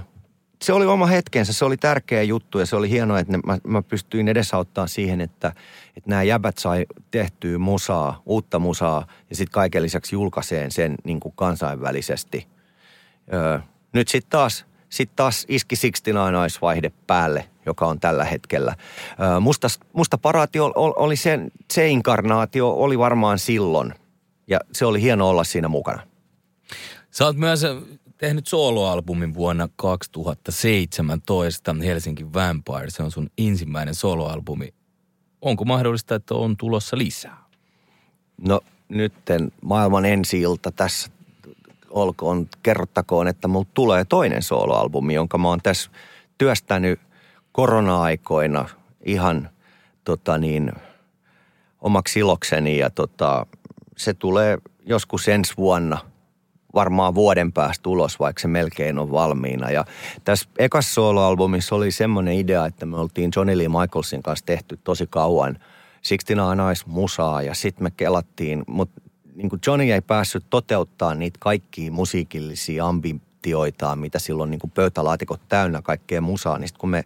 [0.62, 3.58] se oli oma hetkensä, se oli tärkeä juttu ja se oli hienoa, että ne, mä,
[3.66, 5.52] mä pystyin edesauttamaan siihen, että,
[5.96, 11.20] että nämä jäbät sai tehtyä musaa, uutta musaa ja sitten kaiken lisäksi julkaiseen sen niin
[11.20, 12.46] kuin kansainvälisesti.
[13.32, 13.58] Öö,
[13.92, 18.76] nyt sitten taas, sit taas iski 69 vaihde päälle, joka on tällä hetkellä.
[19.20, 21.38] Öö, musta, musta paraatio oli se,
[21.72, 23.94] se inkarnaatio oli varmaan silloin
[24.46, 26.02] ja se oli hieno olla siinä mukana.
[27.10, 27.62] Sä oot myös
[28.22, 32.90] tehnyt soloalbumin vuonna 2017, Helsinki Vampire.
[32.90, 34.74] Se on sun ensimmäinen soloalbumi.
[35.40, 37.44] Onko mahdollista, että on tulossa lisää?
[38.40, 41.10] No nytten maailman ensi ilta tässä
[41.90, 45.90] olkoon, kerrottakoon, että mulla tulee toinen soloalbumi, jonka mä oon tässä
[46.38, 47.00] työstänyt
[47.52, 48.68] korona-aikoina
[49.04, 49.50] ihan
[50.04, 50.72] tota niin,
[51.80, 53.46] omaksi ilokseni ja tota,
[53.96, 55.98] se tulee joskus ensi vuonna–
[56.74, 59.70] varmaan vuoden päästä ulos, vaikka se melkein on valmiina.
[59.70, 59.84] Ja
[60.24, 65.06] tässä ekassa soloalbumissa oli semmoinen idea, että me oltiin Johnny Lee Michaelsin kanssa tehty tosi
[65.06, 65.58] kauan
[66.08, 69.00] 69 Nice musaa ja sitten me kelattiin, mutta
[69.34, 76.20] niin Johnny ei päässyt toteuttaa niitä kaikkia musiikillisia ambitioitaan, mitä silloin niin pöytälaatikot täynnä kaikkea
[76.20, 77.04] musaa, niin kun me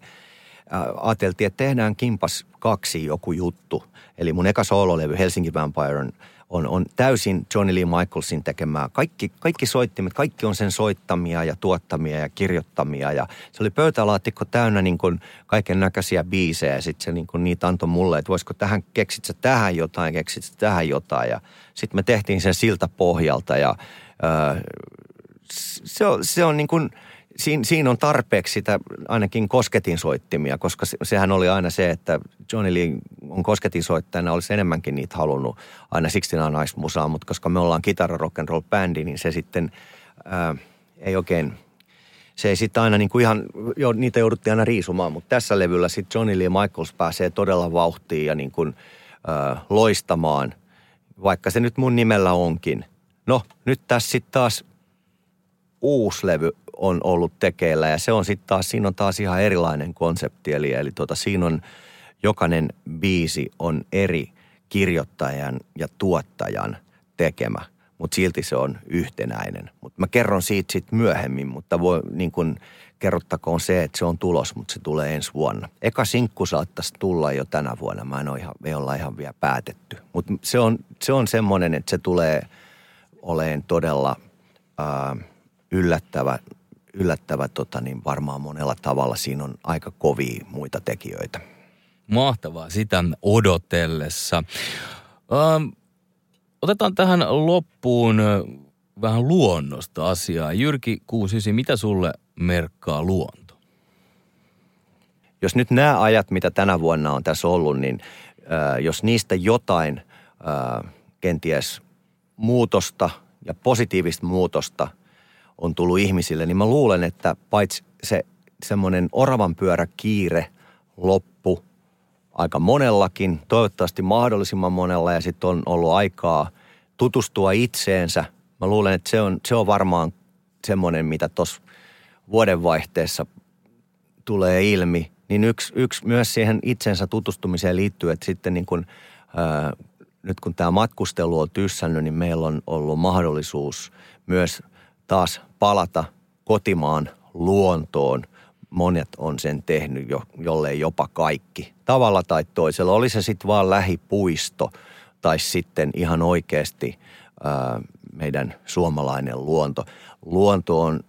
[1.00, 3.84] ajateltiin, että tehdään Kimpas kaksi joku juttu.
[4.18, 6.06] Eli mun eka soololevy Helsinki Vampire
[6.50, 8.88] on– on, täysin Johnny Lee Michaelsin tekemää.
[8.92, 13.12] Kaikki, kaikki soittimet, kaikki on sen soittamia ja tuottamia ja kirjoittamia.
[13.12, 16.74] Ja se oli pöytälaatikko täynnä niin kuin kaiken näköisiä biisejä.
[16.74, 20.14] Ja sitten se niin kuin niitä antoi mulle, että voisiko tähän, keksit sä tähän jotain,
[20.14, 21.30] keksit sä tähän jotain.
[21.30, 21.40] Ja
[21.74, 23.74] sitten me tehtiin sen siltä pohjalta ja
[24.24, 24.60] öö,
[25.84, 26.90] se on, se on niin kuin–
[27.38, 28.78] siinä, siinä on tarpeeksi sitä
[29.08, 32.20] ainakin kosketin soittimia, koska se, sehän oli aina se, että
[32.52, 32.92] Johnny Lee
[33.28, 35.56] on kosketin soittajana, olisi enemmänkin niitä halunnut
[35.90, 39.72] aina siksi naismusaa, mutta koska me ollaan kitara rock and roll bändi, niin se sitten
[40.24, 40.54] ää,
[40.98, 41.52] ei oikein,
[42.36, 43.42] se ei sitten aina niin kuin ihan,
[43.76, 48.26] jo, niitä jouduttiin aina riisumaan, mutta tässä levyllä sitten Johnny Lee Michaels pääsee todella vauhtiin
[48.26, 48.74] ja niin kuin,
[49.26, 50.54] ää, loistamaan,
[51.22, 52.84] vaikka se nyt mun nimellä onkin.
[53.26, 54.64] No, nyt tässä sitten taas
[55.80, 59.94] uusi levy on ollut tekeillä ja se on sitten taas, siinä on taas ihan erilainen
[59.94, 60.52] konsepti.
[60.52, 61.60] Eli, eli tota, siinä on
[62.22, 62.68] jokainen
[62.98, 64.32] biisi on eri
[64.68, 66.76] kirjoittajan ja tuottajan
[67.16, 67.58] tekemä,
[67.98, 69.70] mutta silti se on yhtenäinen.
[69.80, 72.56] Mutta mä kerron siitä sitten myöhemmin, mutta voi niin kun
[72.98, 75.68] kerrottakoon se, että se on tulos, mutta se tulee ensi vuonna.
[75.82, 79.34] Eka sinkku saattaisi tulla jo tänä vuonna, mä en ole ihan, ei olla ihan vielä
[79.40, 79.96] päätetty.
[80.12, 82.42] Mutta se on, se on semmoinen, että se tulee
[83.22, 84.16] oleen todella
[84.78, 85.16] ää,
[85.70, 86.38] yllättävä
[86.96, 89.16] yllättävä tota, niin varmaan monella tavalla.
[89.16, 91.40] Siinä on aika kovia muita tekijöitä.
[92.06, 94.36] Mahtavaa sitä odotellessa.
[95.32, 95.68] Ähm,
[96.62, 98.22] otetaan tähän loppuun
[99.00, 100.52] vähän luonnosta asiaa.
[100.52, 103.54] Jyrki Kuusisi, mitä sulle merkkaa luonto?
[105.42, 108.00] Jos nyt nämä ajat, mitä tänä vuonna on tässä ollut, niin
[108.40, 111.82] äh, jos niistä jotain äh, kenties
[112.36, 113.10] muutosta
[113.44, 114.88] ja positiivista muutosta–
[115.58, 118.22] on tullut ihmisille, niin mä luulen, että paitsi se
[118.64, 120.46] semmoinen oravan pyörä kiire
[120.96, 121.64] loppu
[122.32, 126.50] aika monellakin, toivottavasti mahdollisimman monella ja sitten on ollut aikaa
[126.96, 128.24] tutustua itseensä.
[128.60, 130.12] Mä luulen, että se on, se on varmaan
[130.66, 131.62] semmoinen, mitä tuossa
[132.30, 133.26] vuodenvaihteessa
[134.24, 135.12] tulee ilmi.
[135.28, 138.86] Niin yksi, yksi myös siihen itsensä tutustumiseen liittyy, että sitten niin kun,
[139.36, 139.72] ää,
[140.22, 143.92] nyt kun tämä matkustelu on tyssännyt, niin meillä on ollut mahdollisuus
[144.26, 144.62] myös
[145.06, 146.04] taas palata
[146.44, 148.22] kotimaan luontoon.
[148.70, 151.74] Monet on sen tehnyt, jo, jollei jopa kaikki.
[151.84, 152.92] Tavalla tai toisella.
[152.92, 154.70] Oli se sitten vaan lähipuisto
[155.20, 156.98] tai sitten ihan oikeasti
[157.44, 157.80] ää,
[158.12, 159.84] meidän suomalainen luonto.
[160.26, 161.00] Luonto on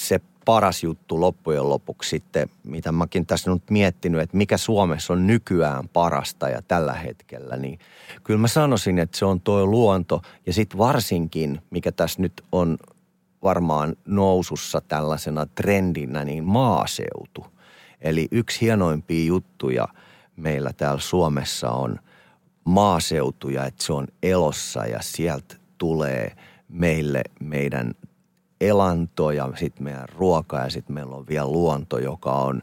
[0.00, 5.26] se paras juttu loppujen lopuksi sitten, mitä mäkin tässä nyt miettinyt, että mikä Suomessa on
[5.26, 7.78] nykyään parasta ja tällä hetkellä, niin
[8.24, 12.78] kyllä mä sanoisin, että se on tuo luonto ja sitten varsinkin, mikä tässä nyt on
[13.46, 17.46] varmaan nousussa tällaisena trendinä, niin maaseutu.
[18.00, 19.88] Eli yksi hienoimpia juttuja
[20.36, 21.98] meillä täällä Suomessa on
[22.64, 26.36] maaseutuja, että se on elossa ja sieltä tulee
[26.68, 27.94] meille meidän
[28.60, 32.62] elanto ja sitten meidän ruoka ja sitten meillä on vielä luonto, joka on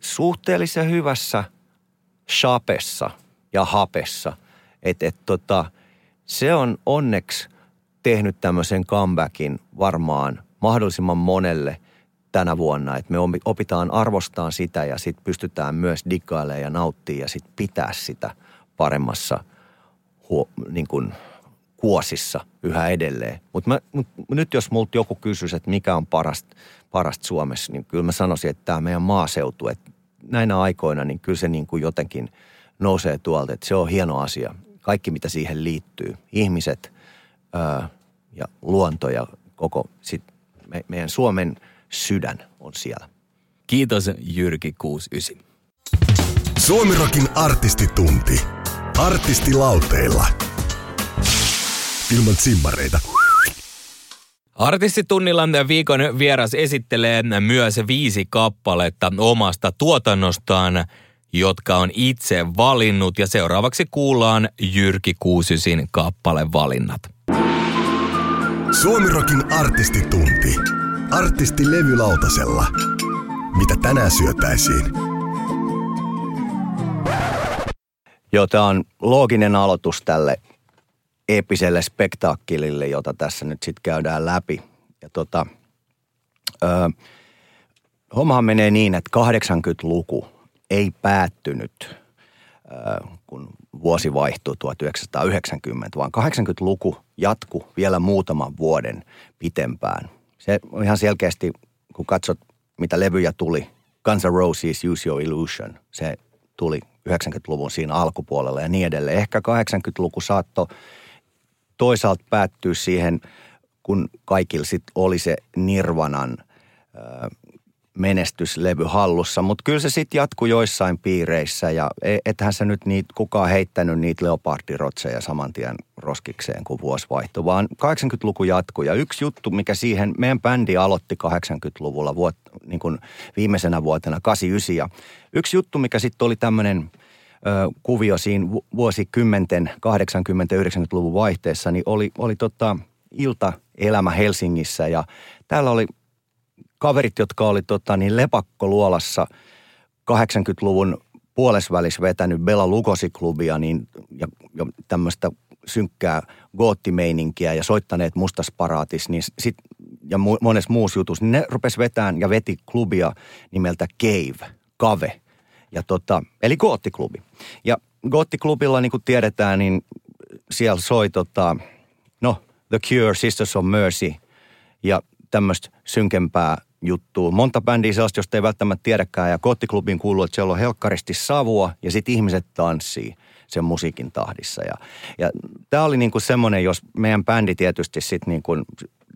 [0.00, 1.44] suhteellisen hyvässä
[2.30, 3.10] shapessa
[3.52, 4.36] ja hapessa.
[4.82, 5.64] Että et tota,
[6.26, 7.48] se on onneksi
[8.02, 11.76] tehnyt tämmöisen comebackin varmaan mahdollisimman monelle
[12.32, 17.28] tänä vuonna, että me opitaan arvostaa sitä ja sitten pystytään myös dikkailemaan ja nauttia ja
[17.28, 18.30] sitten pitää sitä
[18.76, 19.44] paremmassa
[20.28, 21.14] huo, niin kuin
[21.76, 23.40] kuosissa yhä edelleen.
[23.52, 26.56] Mutta mut, nyt jos multa joku kysyisi, että mikä on parasta,
[26.90, 29.90] parasta Suomessa, niin kyllä mä sanoisin, että tämä meidän maaseutu, että
[30.22, 32.28] näinä aikoina, niin kyllä se niin kuin jotenkin
[32.78, 34.54] nousee tuolta, että se on hieno asia.
[34.80, 36.16] Kaikki, mitä siihen liittyy.
[36.32, 36.92] Ihmiset
[37.52, 37.88] ää,
[38.32, 39.26] ja luonto ja
[39.56, 40.22] koko sit
[40.66, 41.56] me, meidän Suomen
[41.88, 43.08] sydän on siellä.
[43.66, 45.36] Kiitos Jyrki 69.
[46.58, 48.40] Suomirokin artistitunti.
[48.98, 50.26] Artistilauteilla.
[52.16, 53.00] Ilman simmareita.
[54.54, 60.84] Artistitunnilla viikon vieras esittelee myös viisi kappaletta omasta tuotannostaan,
[61.32, 63.18] jotka on itse valinnut.
[63.18, 67.00] Ja seuraavaksi kuullaan Jyrki Kuusysin kappalevalinnat.
[68.82, 70.56] Suomirokin artistitunti.
[71.10, 72.66] Artisti levylautasella.
[73.58, 74.84] Mitä tänään syötäisiin?
[78.32, 80.36] Joo, tämä on looginen aloitus tälle
[81.28, 84.62] eeppiselle spektaakkelille, jota tässä nyt sitten käydään läpi.
[85.02, 85.46] Ja tota,
[86.62, 86.66] ö,
[88.16, 90.26] hommahan menee niin, että 80-luku
[90.70, 91.96] ei päättynyt,
[93.82, 99.04] vuosi vaihtui 1990, vaan 80-luku jatku vielä muutaman vuoden
[99.38, 100.10] pitempään.
[100.38, 101.50] Se on ihan selkeästi,
[101.94, 102.38] kun katsot,
[102.80, 103.66] mitä levyjä tuli,
[104.04, 106.16] Guns N' Roses Use Your Illusion, se
[106.56, 109.18] tuli 90-luvun siinä alkupuolella ja niin edelleen.
[109.18, 110.66] Ehkä 80-luku saattoi
[111.76, 113.20] toisaalta päättyä siihen,
[113.82, 116.36] kun kaikilla sit oli se Nirvanan
[118.00, 123.12] menestyslevy hallussa, mutta kyllä se sitten jatkui joissain piireissä ja e, ethän se nyt niitä,
[123.14, 128.86] kukaan heittänyt niitä leopardirotseja saman tien roskikseen, kun vuosi vaihtui, vaan 80-luku jatkui.
[128.86, 132.36] Ja yksi juttu, mikä siihen, meidän bändi aloitti 80-luvulla vuot,
[132.66, 132.98] niin kuin
[133.36, 134.88] viimeisenä vuotena, 89, ja
[135.32, 136.90] yksi juttu, mikä sitten oli tämmöinen
[137.82, 138.46] kuvio siinä
[138.76, 142.76] vuosikymmenten 80-90-luvun vaihteessa, niin oli, oli tota
[143.12, 145.04] iltaelämä Helsingissä ja
[145.48, 145.86] täällä oli
[146.80, 149.26] kaverit, jotka oli tota, niin lepakkoluolassa
[150.10, 150.98] 80-luvun
[151.34, 155.30] puolesvälis vetänyt Bela Lugosi-klubia niin, ja, ja tämmöistä
[155.66, 156.22] synkkää
[156.58, 159.54] goottimeininkiä ja soittaneet mustasparaatis niin sit,
[160.10, 163.12] ja mu, monessa muussa jutussa, niin ne rupes vetään ja veti klubia
[163.50, 165.20] nimeltä Cave, Kave.
[165.72, 167.18] Ja tota, eli goottiklubi.
[167.64, 167.76] Ja
[168.10, 169.84] goottiklubilla, niin kuin tiedetään, niin
[170.50, 171.56] siellä soi tota,
[172.20, 174.14] no, The Cure, Sisters of Mercy
[174.82, 177.30] ja tämmöistä synkempää juttua.
[177.30, 179.30] Monta bändiä sellaista, josta ei välttämättä tiedäkään.
[179.30, 183.14] Ja koottiklubiin kuuluu, että siellä on helkkaristi savua ja sitten ihmiset tanssii
[183.46, 184.62] sen musiikin tahdissa.
[184.64, 184.74] Ja,
[185.18, 185.30] ja
[185.70, 188.52] tämä oli niinku semmoinen, jos meidän bändi tietysti sitten niinku,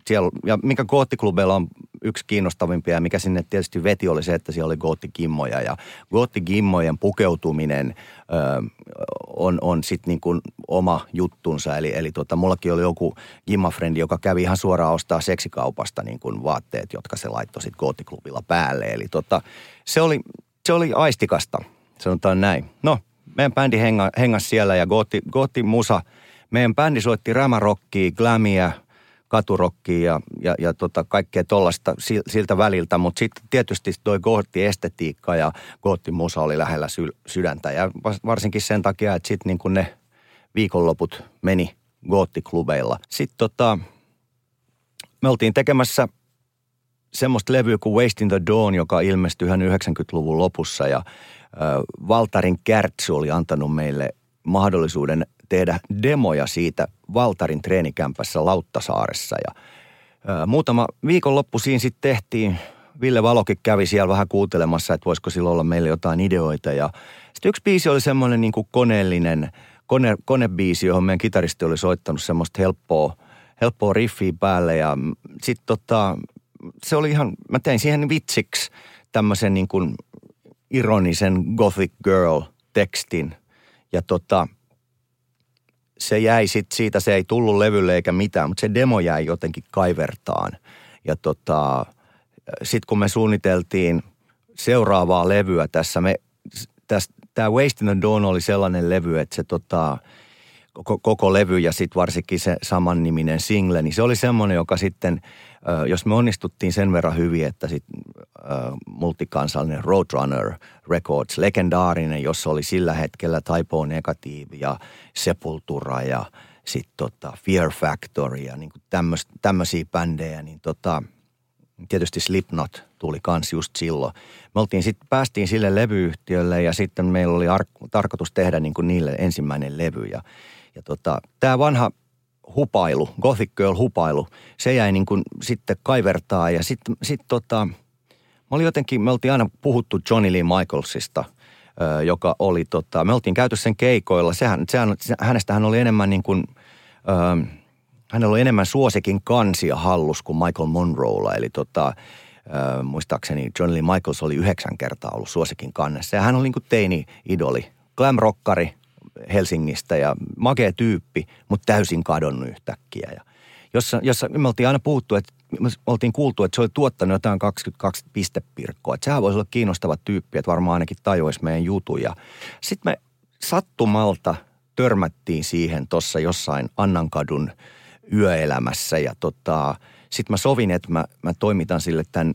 [0.07, 1.67] siellä, ja mikä koottiklubeilla on
[2.05, 5.77] yksi kiinnostavimpia mikä sinne tietysti veti oli se, että siellä oli goottikimmoja ja
[6.11, 8.69] goottikimmojen pukeutuminen ö,
[9.27, 11.77] on, on sitten niin kuin oma juttunsa.
[11.77, 13.15] Eli, eli tota, mullakin oli joku
[13.47, 18.41] gimmafrendi, joka kävi ihan suoraan ostaa seksikaupasta niin kuin vaatteet, jotka se laittoi sitten goottiklubilla
[18.47, 18.85] päälle.
[18.85, 19.41] Eli tota,
[19.85, 20.19] se, oli,
[20.65, 21.57] se oli aistikasta,
[21.99, 22.65] sanotaan näin.
[22.83, 22.99] No,
[23.35, 26.01] meidän bändi henga, hengas siellä ja gootti, gootti musa.
[26.51, 28.71] Meidän bändi soitti rämärokkia, glamia,
[29.27, 31.95] katurokkia ja, ja, ja tota kaikkea tuollaista
[32.27, 35.51] siltä väliltä, mutta sitten tietysti toi gootti-estetiikka ja
[35.83, 37.71] gootti-musa oli lähellä sy, sydäntä.
[37.71, 37.91] Ja
[38.25, 39.97] varsinkin sen takia, että sitten niin ne
[40.55, 41.75] viikonloput meni
[42.09, 42.97] goottiklubeilla.
[43.09, 43.79] Sitten tota,
[45.21, 46.07] me oltiin tekemässä
[47.13, 50.87] semmoista levyä kuin Wasting the Dawn, joka ilmestyi ihan 90-luvun lopussa.
[50.87, 51.03] Ja äh,
[52.07, 54.09] Valtarin Kärtsy oli antanut meille
[54.43, 59.35] mahdollisuuden tehdä demoja siitä Valtarin treenikämpässä Lauttasaaressa.
[59.47, 59.61] Ja,
[60.27, 62.57] ää, muutama viikonloppu siinä sitten tehtiin.
[63.01, 66.71] Ville Valokin kävi siellä vähän kuuntelemassa, että voisiko sillä olla meille jotain ideoita.
[66.71, 66.89] Ja
[67.33, 69.49] sitten yksi biisi oli semmoinen niin kuin koneellinen,
[69.87, 73.15] kone, konebiisi, johon meidän kitaristi oli soittanut semmoista helppoa,
[73.61, 74.77] helppoa riffiä päälle.
[74.77, 74.97] Ja
[75.43, 76.17] sitten tota,
[76.83, 78.71] se oli ihan, mä tein siihen vitsiksi
[79.11, 79.95] tämmöisen niin kuin
[80.71, 82.41] ironisen Gothic Girl
[82.73, 83.35] tekstin.
[83.93, 84.47] Ja tota,
[85.99, 89.63] se jäi sit siitä, se ei tullut levylle eikä mitään, mutta se demo jäi jotenkin
[89.71, 90.51] kaivertaan.
[91.05, 91.85] Ja tota,
[92.63, 94.03] sitten kun me suunniteltiin
[94.55, 96.15] seuraavaa levyä tässä, me,
[96.87, 99.97] tästä, tämä Waste in the Dawn oli sellainen levy, että se tota,
[100.75, 104.77] koko, koko levy ja sitten varsinkin se saman niminen single, niin se oli semmoinen, joka
[104.77, 105.21] sitten,
[105.87, 108.01] jos me onnistuttiin sen verran hyvin, että sitten
[108.87, 110.53] multikansallinen Roadrunner
[110.89, 114.79] Records, legendaarinen, jossa oli sillä hetkellä Typo Negative ja
[115.13, 116.25] Sepultura ja
[116.65, 118.71] sitten tota Fear Factory ja niin
[119.41, 121.03] tämmöisiä bändejä, niin tota,
[121.89, 124.13] tietysti Slipknot tuli kans just silloin.
[124.55, 128.87] Me oltiin sitten, päästiin sille levyyhtiölle ja sitten meillä oli ar- tarkoitus tehdä niin kuin
[128.87, 130.21] niille ensimmäinen levy ja
[130.75, 131.91] ja tota, tämä vanha
[132.55, 134.27] hupailu, Gothic Girl hupailu,
[134.59, 136.51] se jäi niin kuin sitten kaivertaa.
[136.51, 137.65] Ja sitten sit tota,
[138.25, 141.23] mä olin jotenkin, me oltiin aina puhuttu Johnny Lee Michaelsista,
[142.05, 146.43] joka oli tota, me oltiin käyty sen keikoilla, sehän, sehän, hänestähän oli enemmän niin kuin,
[147.09, 147.45] ö,
[148.11, 151.93] hänellä oli enemmän suosikin kansia hallus kuin Michael Monroella, eli tota,
[152.79, 156.15] ö, muistaakseni Johnny Lee Michaels oli yhdeksän kertaa ollut suosikin kannessa.
[156.15, 157.65] Ja hän oli niin kuin teini-idoli,
[157.95, 158.69] glam-rockari,
[159.33, 163.11] Helsingistä ja makea tyyppi, mutta täysin kadonnut yhtäkkiä.
[163.15, 163.21] Ja
[163.73, 167.39] jossa, jossa me oltiin aina puhuttu, että me oltiin kuultu, että se oli tuottanut jotain
[167.39, 168.95] 22 pistepirkkoa.
[168.95, 172.15] Että sehän voisi olla kiinnostava tyyppi, että varmaan ainakin tajuisi meidän jutuja.
[172.61, 172.97] Sitten me
[173.41, 174.35] sattumalta
[174.75, 177.51] törmättiin siihen tuossa jossain Annankadun
[178.13, 179.75] yöelämässä ja tota,
[180.09, 182.33] sitten mä sovin, että mä, mä toimitan sille tämän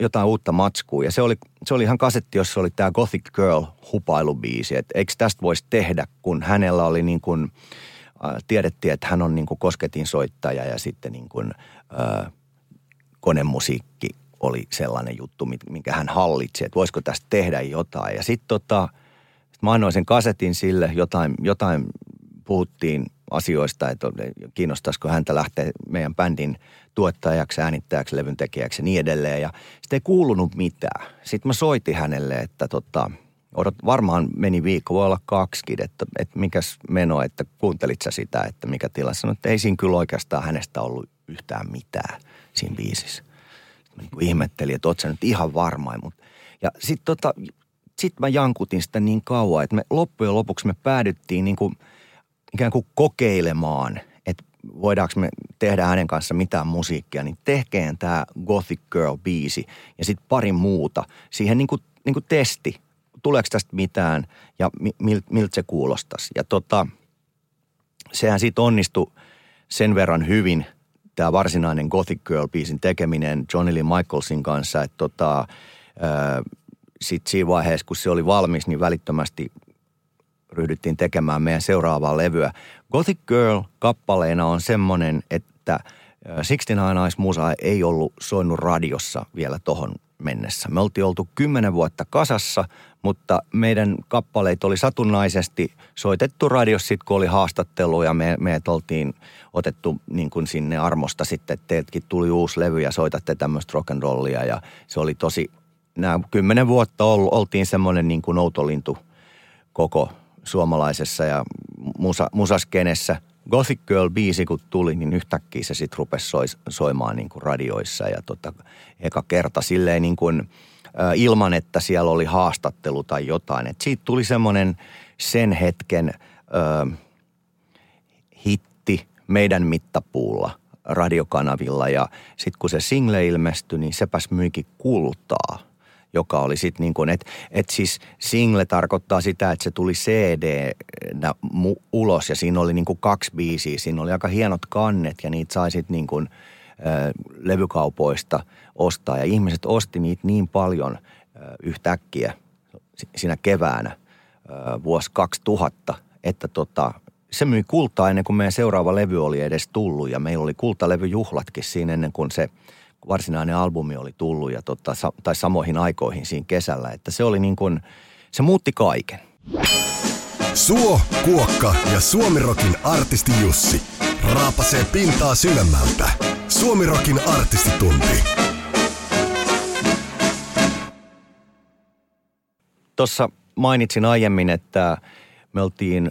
[0.00, 1.04] jotain uutta matskua.
[1.04, 1.34] Ja se oli,
[1.66, 4.76] se oli ihan kasetti, jossa oli tämä Gothic Girl hupailubiisi.
[4.76, 7.52] Että eikö tästä voisi tehdä, kun hänellä oli niin kuin,
[8.24, 11.52] äh, tiedettiin, että hän on niin kuin kosketin soittaja ja sitten niin kuin,
[12.00, 12.32] äh,
[13.20, 14.08] konemusiikki
[14.40, 18.16] oli sellainen juttu, minkä hän hallitsi, että voisiko tästä tehdä jotain.
[18.16, 18.88] Ja sitten tota,
[19.52, 21.84] sit mä annoin sen kasetin sille, jotain, jotain
[22.44, 24.12] puhuttiin asioista, että
[24.54, 26.58] kiinnostaisiko häntä lähteä meidän bändin
[26.94, 29.40] tuottajaksi, äänittäjäksi, levyn tekijäksi ja niin edelleen.
[29.40, 29.50] Ja
[29.82, 31.06] sitten ei kuulunut mitään.
[31.24, 33.10] Sitten mä soitin hänelle, että tota,
[33.54, 38.42] odot, varmaan meni viikko, voi olla kaksikin, että, että mikäs meno, että kuuntelit sä sitä,
[38.42, 39.14] että mikä tilanne.
[39.14, 42.20] Sanoin, että ei siinä kyllä oikeastaan hänestä ollut yhtään mitään
[42.54, 43.22] siinä biisissä.
[43.96, 45.94] Mä niin ihmettelin, että oot sä nyt ihan varma.
[46.02, 46.24] Mutta,
[46.62, 47.34] ja sitten tota,
[47.98, 51.74] sit mä jankutin sitä niin kauan, että me loppujen lopuksi me päädyttiin niin kuin–
[52.54, 54.00] ikään kuin kokeilemaan,
[54.80, 59.64] voidaanko me tehdä hänen kanssa mitään musiikkia, niin tehkeen tämä Gothic Girl-biisi
[59.98, 61.04] ja sitten pari muuta.
[61.30, 62.80] Siihen niin kuin, niin kuin testi,
[63.22, 64.26] tuleeko tästä mitään
[64.58, 66.30] ja mil, miltä se kuulostaisi.
[66.36, 66.86] Ja tota,
[68.12, 69.10] sehän sitten onnistui
[69.68, 70.66] sen verran hyvin,
[71.14, 75.46] tämä varsinainen Gothic Girl-biisin tekeminen Johnny Lee Michaelsin kanssa, että tota,
[77.00, 79.52] sitten siinä vaiheessa, kun se oli valmis, niin välittömästi
[80.52, 82.52] ryhdyttiin tekemään meidän seuraavaa levyä.
[82.92, 85.80] Gothic Girl kappaleena on semmoinen, että
[86.24, 90.68] 69 Eyes Musa ei ollut soinut radiossa vielä tohon mennessä.
[90.68, 92.64] Me oltiin oltu kymmenen vuotta kasassa,
[93.02, 99.14] mutta meidän kappaleet oli satunnaisesti soitettu radiossa sitten, kun oli haastattelu ja me, meidät oltiin
[99.52, 104.46] otettu niin kuin sinne armosta sitten, että teiltäkin tuli uusi levy ja soitatte tämmöistä rock'n'rollia
[104.46, 105.50] ja se oli tosi,
[105.98, 108.98] nämä kymmenen vuotta oltiin semmoinen niin kuin outolintu
[109.72, 110.12] koko
[110.44, 111.44] suomalaisessa ja
[111.98, 113.16] musa, musaskenessä.
[113.50, 118.22] Gothic Girl-biisi kun tuli, niin yhtäkkiä se sitten rupesi soi, soimaan niin kuin radioissa ja
[118.26, 118.52] tota,
[119.00, 120.50] eka kerta silleen niin kuin,
[120.86, 123.66] ä, ilman, että siellä oli haastattelu tai jotain.
[123.66, 124.76] Et siitä tuli semmoinen
[125.18, 126.12] sen hetken ä,
[128.46, 130.50] hitti meidän mittapuulla
[130.84, 135.58] radiokanavilla ja sitten kun se single ilmestyi, niin sepäs myikin kultaa–
[136.14, 140.72] joka oli sitten niin kuin, että et siis single tarkoittaa sitä, että se tuli CD
[141.92, 143.78] ulos ja siinä oli niin kuin kaksi biisiä.
[143.78, 146.28] Siinä oli aika hienot kannet ja niitä sai sitten niin kuin,
[146.78, 148.44] ö, levykaupoista
[148.74, 150.98] ostaa ja ihmiset osti niitä niin paljon
[151.36, 152.34] ö, yhtäkkiä
[153.16, 153.96] siinä keväänä
[154.50, 155.94] ö, vuosi 2000,
[156.24, 156.94] että tota,
[157.30, 161.64] se myi kultaa ennen kuin meidän seuraava levy oli edes tullut ja meillä oli kultalevyjuhlatkin
[161.64, 162.48] siinä ennen kuin se–
[163.08, 166.90] varsinainen albumi oli tullut ja tota, tai samoihin aikoihin siinä kesällä.
[166.90, 167.80] Että se oli niin kuin,
[168.30, 169.20] se muutti kaiken.
[170.54, 173.82] Suo, Kuokka ja Suomirokin artisti Jussi
[174.34, 176.10] raapasee pintaa syvemmältä.
[176.48, 178.24] Suomirokin artistitunti.
[182.96, 184.98] Tuossa mainitsin aiemmin, että
[185.52, 186.10] me oltiin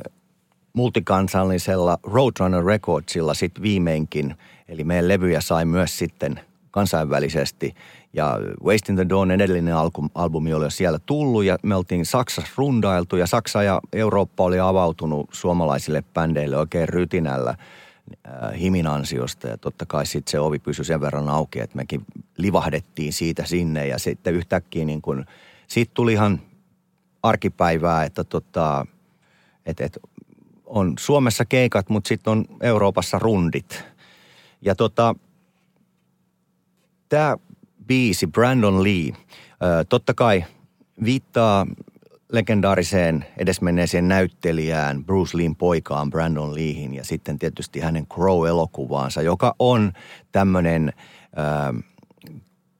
[0.74, 4.36] multikansallisella Roadrunner Recordsilla sitten viimeinkin.
[4.68, 6.40] Eli meidän levyjä sai myös sitten
[6.72, 7.76] kansainvälisesti.
[8.14, 9.76] Ja Waste in the Dawn edellinen
[10.16, 14.60] albumi oli jo siellä tullut ja me oltiin Saksassa rundailtu ja Saksa ja Eurooppa oli
[14.60, 20.86] avautunut suomalaisille bändeille oikein rytinällä äh, himin ansiosta ja totta kai sitten se ovi pysyi
[20.86, 22.06] sen verran auki, että mekin
[22.38, 25.26] livahdettiin siitä sinne ja sitten yhtäkkiä niin kun,
[25.68, 26.42] siitä tuli ihan
[27.24, 28.86] arkipäivää, että tota,
[29.66, 30.00] et, et
[30.66, 33.84] on Suomessa keikat, mutta sitten on Euroopassa rundit.
[34.62, 35.16] Ja tota,
[37.12, 37.38] tämä
[37.88, 39.12] biisi, Brandon Lee,
[39.90, 40.44] totta kai
[41.04, 41.68] viittaa
[42.32, 49.92] legendaariseen edesmenneeseen näyttelijään Bruce Leein poikaan Brandon Leehin ja sitten tietysti hänen Crow-elokuvaansa, joka on
[50.32, 50.94] tämmöinen